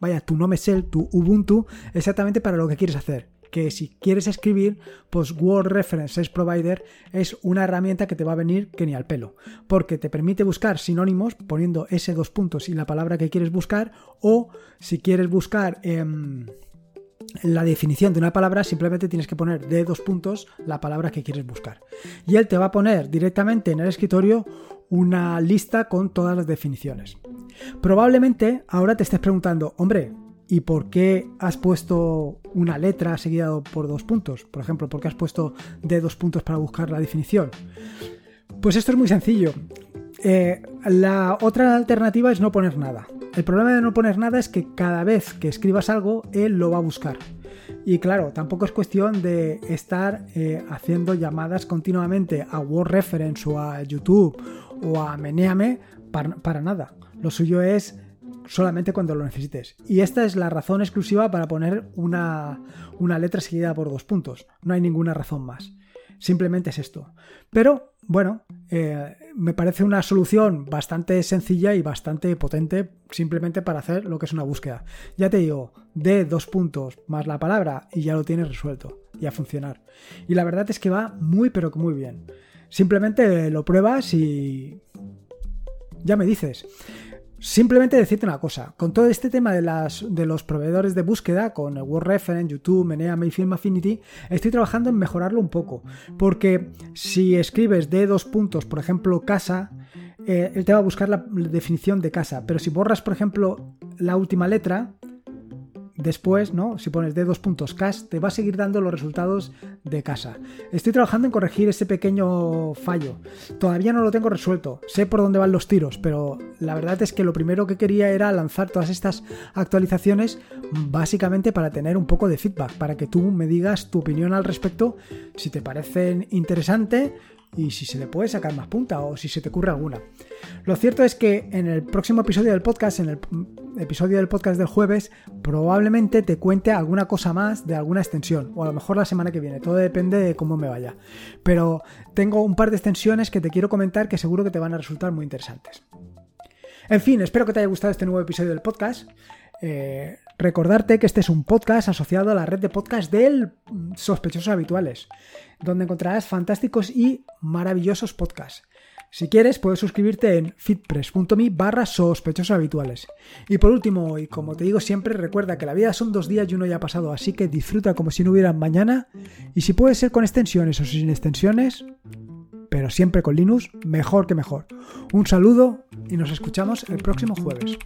vaya, 0.00 0.20
tu 0.22 0.38
Nomesel, 0.38 0.84
tu 0.84 1.10
Ubuntu, 1.12 1.66
exactamente 1.92 2.40
para 2.40 2.56
lo 2.56 2.68
que 2.68 2.76
quieres 2.78 2.96
hacer 2.96 3.39
que 3.50 3.70
si 3.70 3.88
quieres 4.00 4.26
escribir, 4.26 4.78
pues 5.10 5.32
Word 5.32 5.68
References 5.68 6.28
Provider 6.28 6.84
es 7.12 7.36
una 7.42 7.64
herramienta 7.64 8.06
que 8.06 8.16
te 8.16 8.24
va 8.24 8.32
a 8.32 8.36
venir 8.36 8.70
que 8.70 8.86
ni 8.86 8.94
al 8.94 9.06
pelo, 9.06 9.36
porque 9.66 9.98
te 9.98 10.10
permite 10.10 10.44
buscar 10.44 10.78
sinónimos 10.78 11.34
poniendo 11.34 11.86
ese 11.90 12.14
dos 12.14 12.30
puntos 12.30 12.68
y 12.68 12.74
la 12.74 12.86
palabra 12.86 13.18
que 13.18 13.30
quieres 13.30 13.50
buscar, 13.50 13.92
o 14.20 14.48
si 14.78 14.98
quieres 14.98 15.28
buscar... 15.28 15.80
Em, 15.82 16.46
la 17.42 17.64
definición 17.64 18.12
de 18.12 18.18
una 18.18 18.32
palabra 18.32 18.64
simplemente 18.64 19.08
tienes 19.08 19.26
que 19.26 19.36
poner 19.36 19.68
de 19.68 19.84
dos 19.84 20.00
puntos 20.00 20.48
la 20.66 20.80
palabra 20.80 21.10
que 21.10 21.22
quieres 21.22 21.46
buscar. 21.46 21.80
Y 22.26 22.36
él 22.36 22.48
te 22.48 22.58
va 22.58 22.66
a 22.66 22.70
poner 22.70 23.10
directamente 23.10 23.70
en 23.70 23.80
el 23.80 23.88
escritorio 23.88 24.44
una 24.88 25.40
lista 25.40 25.84
con 25.88 26.10
todas 26.10 26.36
las 26.36 26.46
definiciones. 26.46 27.16
Probablemente 27.80 28.64
ahora 28.68 28.96
te 28.96 29.04
estés 29.04 29.20
preguntando, 29.20 29.74
hombre, 29.76 30.12
¿Y 30.50 30.62
por 30.62 30.90
qué 30.90 31.30
has 31.38 31.56
puesto 31.56 32.40
una 32.54 32.76
letra 32.76 33.16
seguida 33.16 33.60
por 33.60 33.86
dos 33.86 34.02
puntos? 34.02 34.44
Por 34.44 34.60
ejemplo, 34.60 34.88
¿por 34.88 35.00
qué 35.00 35.06
has 35.06 35.14
puesto 35.14 35.54
de 35.80 36.00
dos 36.00 36.16
puntos 36.16 36.42
para 36.42 36.58
buscar 36.58 36.90
la 36.90 36.98
definición? 36.98 37.50
Pues 38.60 38.74
esto 38.74 38.90
es 38.90 38.98
muy 38.98 39.06
sencillo. 39.06 39.54
Eh, 40.24 40.60
la 40.86 41.38
otra 41.40 41.76
alternativa 41.76 42.32
es 42.32 42.40
no 42.40 42.50
poner 42.50 42.76
nada. 42.76 43.06
El 43.36 43.44
problema 43.44 43.72
de 43.72 43.80
no 43.80 43.94
poner 43.94 44.18
nada 44.18 44.40
es 44.40 44.48
que 44.48 44.66
cada 44.74 45.04
vez 45.04 45.34
que 45.34 45.46
escribas 45.46 45.88
algo, 45.88 46.24
él 46.32 46.58
lo 46.58 46.72
va 46.72 46.78
a 46.78 46.82
buscar. 46.82 47.16
Y 47.86 48.00
claro, 48.00 48.32
tampoco 48.32 48.64
es 48.64 48.72
cuestión 48.72 49.22
de 49.22 49.60
estar 49.68 50.26
eh, 50.34 50.64
haciendo 50.68 51.14
llamadas 51.14 51.64
continuamente 51.64 52.44
a 52.50 52.58
Word 52.58 52.90
Reference 52.90 53.48
o 53.48 53.60
a 53.60 53.84
YouTube 53.84 54.36
o 54.82 55.00
a 55.00 55.16
Meneame 55.16 55.78
para, 56.10 56.34
para 56.34 56.60
nada. 56.60 56.92
Lo 57.22 57.30
suyo 57.30 57.62
es 57.62 58.00
solamente 58.50 58.92
cuando 58.92 59.14
lo 59.14 59.24
necesites. 59.24 59.76
Y 59.86 60.00
esta 60.00 60.24
es 60.24 60.34
la 60.34 60.50
razón 60.50 60.80
exclusiva 60.80 61.30
para 61.30 61.46
poner 61.46 61.84
una, 61.94 62.60
una 62.98 63.18
letra 63.18 63.40
seguida 63.40 63.72
por 63.74 63.88
dos 63.88 64.02
puntos. 64.02 64.48
No 64.62 64.74
hay 64.74 64.80
ninguna 64.80 65.14
razón 65.14 65.42
más. 65.42 65.72
Simplemente 66.18 66.70
es 66.70 66.78
esto. 66.78 67.14
Pero 67.50 67.94
bueno, 68.02 68.42
eh, 68.68 69.16
me 69.36 69.54
parece 69.54 69.84
una 69.84 70.02
solución 70.02 70.66
bastante 70.66 71.22
sencilla 71.22 71.74
y 71.74 71.82
bastante 71.82 72.34
potente 72.34 72.90
simplemente 73.10 73.62
para 73.62 73.78
hacer 73.78 74.04
lo 74.04 74.18
que 74.18 74.26
es 74.26 74.32
una 74.32 74.42
búsqueda. 74.42 74.84
Ya 75.16 75.30
te 75.30 75.36
digo, 75.36 75.72
de 75.94 76.24
dos 76.24 76.46
puntos 76.46 76.98
más 77.06 77.28
la 77.28 77.38
palabra 77.38 77.88
y 77.92 78.02
ya 78.02 78.14
lo 78.14 78.24
tienes 78.24 78.48
resuelto 78.48 78.98
y 79.20 79.26
a 79.26 79.32
funcionar. 79.32 79.80
Y 80.26 80.34
la 80.34 80.42
verdad 80.42 80.68
es 80.68 80.80
que 80.80 80.90
va 80.90 81.14
muy 81.20 81.50
pero 81.50 81.70
que 81.70 81.78
muy 81.78 81.94
bien. 81.94 82.26
Simplemente 82.68 83.48
lo 83.48 83.64
pruebas 83.64 84.12
y 84.12 84.80
ya 86.02 86.16
me 86.16 86.26
dices. 86.26 86.66
Simplemente 87.40 87.96
decirte 87.96 88.26
una 88.26 88.38
cosa, 88.38 88.74
con 88.76 88.92
todo 88.92 89.06
este 89.06 89.30
tema 89.30 89.54
de, 89.54 89.62
las, 89.62 90.04
de 90.06 90.26
los 90.26 90.44
proveedores 90.44 90.94
de 90.94 91.00
búsqueda, 91.00 91.54
con 91.54 91.78
el 91.78 91.82
Word 91.82 92.06
Reference, 92.06 92.52
YouTube, 92.52 92.84
Meneame 92.84 93.28
y 93.28 93.30
Film 93.30 93.54
Affinity, 93.54 93.98
estoy 94.28 94.50
trabajando 94.50 94.90
en 94.90 94.96
mejorarlo 94.96 95.40
un 95.40 95.48
poco, 95.48 95.82
porque 96.18 96.70
si 96.92 97.36
escribes 97.36 97.88
de 97.88 98.06
dos 98.06 98.26
puntos, 98.26 98.66
por 98.66 98.78
ejemplo, 98.78 99.22
casa, 99.22 99.70
eh, 100.26 100.52
él 100.54 100.66
te 100.66 100.74
va 100.74 100.80
a 100.80 100.82
buscar 100.82 101.08
la 101.08 101.24
definición 101.28 102.02
de 102.02 102.10
casa, 102.10 102.44
pero 102.46 102.58
si 102.58 102.68
borras, 102.68 103.00
por 103.00 103.14
ejemplo, 103.14 103.74
la 103.96 104.16
última 104.16 104.46
letra, 104.46 104.92
Después, 106.02 106.54
¿no? 106.54 106.78
Si 106.78 106.90
pones 106.90 107.14
de 107.14 107.24
dos 107.24 107.38
puntos 107.38 107.74
cash, 107.74 108.02
te 108.08 108.18
va 108.18 108.28
a 108.28 108.30
seguir 108.30 108.56
dando 108.56 108.80
los 108.80 108.92
resultados 108.92 109.52
de 109.84 110.02
casa. 110.02 110.38
Estoy 110.72 110.92
trabajando 110.92 111.26
en 111.26 111.32
corregir 111.32 111.68
ese 111.68 111.86
pequeño 111.86 112.74
fallo. 112.74 113.16
Todavía 113.58 113.92
no 113.92 114.02
lo 114.02 114.10
tengo 114.10 114.28
resuelto. 114.28 114.80
Sé 114.86 115.06
por 115.06 115.20
dónde 115.20 115.38
van 115.38 115.52
los 115.52 115.68
tiros, 115.68 115.98
pero 115.98 116.38
la 116.58 116.74
verdad 116.74 117.00
es 117.02 117.12
que 117.12 117.24
lo 117.24 117.32
primero 117.32 117.66
que 117.66 117.76
quería 117.76 118.10
era 118.10 118.32
lanzar 118.32 118.70
todas 118.70 118.90
estas 118.90 119.24
actualizaciones 119.54 120.38
básicamente 120.72 121.52
para 121.52 121.70
tener 121.70 121.96
un 121.96 122.06
poco 122.06 122.28
de 122.28 122.38
feedback, 122.38 122.72
para 122.74 122.96
que 122.96 123.06
tú 123.06 123.20
me 123.20 123.46
digas 123.46 123.90
tu 123.90 123.98
opinión 123.98 124.32
al 124.32 124.44
respecto, 124.44 124.96
si 125.36 125.50
te 125.50 125.62
parecen 125.62 126.26
interesante 126.30 127.14
y 127.56 127.70
si 127.70 127.84
se 127.84 127.98
le 127.98 128.06
puede 128.06 128.28
sacar 128.28 128.54
más 128.54 128.68
punta 128.68 129.00
o 129.00 129.16
si 129.16 129.28
se 129.28 129.40
te 129.40 129.48
ocurre 129.48 129.70
alguna. 129.70 130.00
Lo 130.64 130.76
cierto 130.76 131.02
es 131.02 131.14
que 131.14 131.48
en 131.52 131.66
el 131.66 131.82
próximo 131.82 132.20
episodio 132.20 132.52
del 132.52 132.62
podcast, 132.62 133.00
en 133.00 133.08
el 133.08 133.18
episodio 133.78 134.18
del 134.18 134.28
podcast 134.28 134.58
del 134.58 134.66
jueves, 134.66 135.10
probablemente 135.42 136.22
te 136.22 136.38
cuente 136.38 136.70
alguna 136.70 137.06
cosa 137.06 137.32
más 137.32 137.66
de 137.66 137.74
alguna 137.74 138.00
extensión 138.00 138.52
o 138.54 138.62
a 138.62 138.66
lo 138.66 138.72
mejor 138.72 138.96
la 138.96 139.04
semana 139.04 139.32
que 139.32 139.40
viene, 139.40 139.60
todo 139.60 139.76
depende 139.76 140.18
de 140.18 140.36
cómo 140.36 140.56
me 140.56 140.68
vaya. 140.68 140.96
Pero 141.42 141.82
tengo 142.14 142.42
un 142.42 142.54
par 142.54 142.70
de 142.70 142.76
extensiones 142.76 143.30
que 143.30 143.40
te 143.40 143.50
quiero 143.50 143.68
comentar 143.68 144.08
que 144.08 144.18
seguro 144.18 144.44
que 144.44 144.50
te 144.50 144.58
van 144.58 144.74
a 144.74 144.78
resultar 144.78 145.12
muy 145.12 145.24
interesantes. 145.24 145.82
En 146.88 147.00
fin, 147.00 147.20
espero 147.20 147.46
que 147.46 147.52
te 147.52 147.60
haya 147.60 147.68
gustado 147.68 147.90
este 147.90 148.04
nuevo 148.04 148.20
episodio 148.20 148.50
del 148.50 148.62
podcast. 148.62 149.08
Eh, 149.62 150.18
recordarte 150.40 150.98
que 150.98 151.06
este 151.06 151.20
es 151.20 151.28
un 151.28 151.44
podcast 151.44 151.88
asociado 151.88 152.30
a 152.30 152.34
la 152.34 152.46
red 152.46 152.58
de 152.58 152.70
podcast 152.70 153.12
del 153.12 153.52
Sospechosos 153.94 154.48
Habituales, 154.48 155.08
donde 155.60 155.84
encontrarás 155.84 156.26
fantásticos 156.26 156.90
y 156.90 157.24
maravillosos 157.40 158.14
podcasts. 158.14 158.62
Si 159.12 159.28
quieres, 159.28 159.58
puedes 159.58 159.80
suscribirte 159.80 160.38
en 160.38 160.54
fitpress.me 160.56 161.50
barra 161.50 161.84
sospechosos 161.84 162.52
habituales. 162.52 163.08
Y 163.48 163.58
por 163.58 163.72
último, 163.72 164.18
y 164.18 164.28
como 164.28 164.54
te 164.54 164.64
digo 164.64 164.78
siempre, 164.78 165.14
recuerda 165.14 165.58
que 165.58 165.66
la 165.66 165.74
vida 165.74 165.92
son 165.92 166.12
dos 166.12 166.28
días 166.28 166.46
y 166.48 166.54
uno 166.54 166.64
ya 166.64 166.76
ha 166.76 166.80
pasado, 166.80 167.12
así 167.12 167.32
que 167.32 167.48
disfruta 167.48 167.94
como 167.94 168.10
si 168.10 168.22
no 168.22 168.30
hubiera 168.30 168.52
mañana. 168.52 169.08
Y 169.54 169.62
si 169.62 169.72
puede 169.72 169.96
ser 169.96 170.12
con 170.12 170.22
extensiones 170.22 170.80
o 170.80 170.84
sin 170.84 171.10
extensiones, 171.10 171.84
pero 172.70 172.88
siempre 172.88 173.22
con 173.22 173.36
Linux, 173.36 173.68
mejor 173.84 174.26
que 174.26 174.34
mejor. 174.34 174.64
Un 175.12 175.26
saludo 175.26 175.84
y 176.08 176.16
nos 176.16 176.30
escuchamos 176.30 176.88
el 176.88 176.98
próximo 176.98 177.34
jueves. 177.34 177.76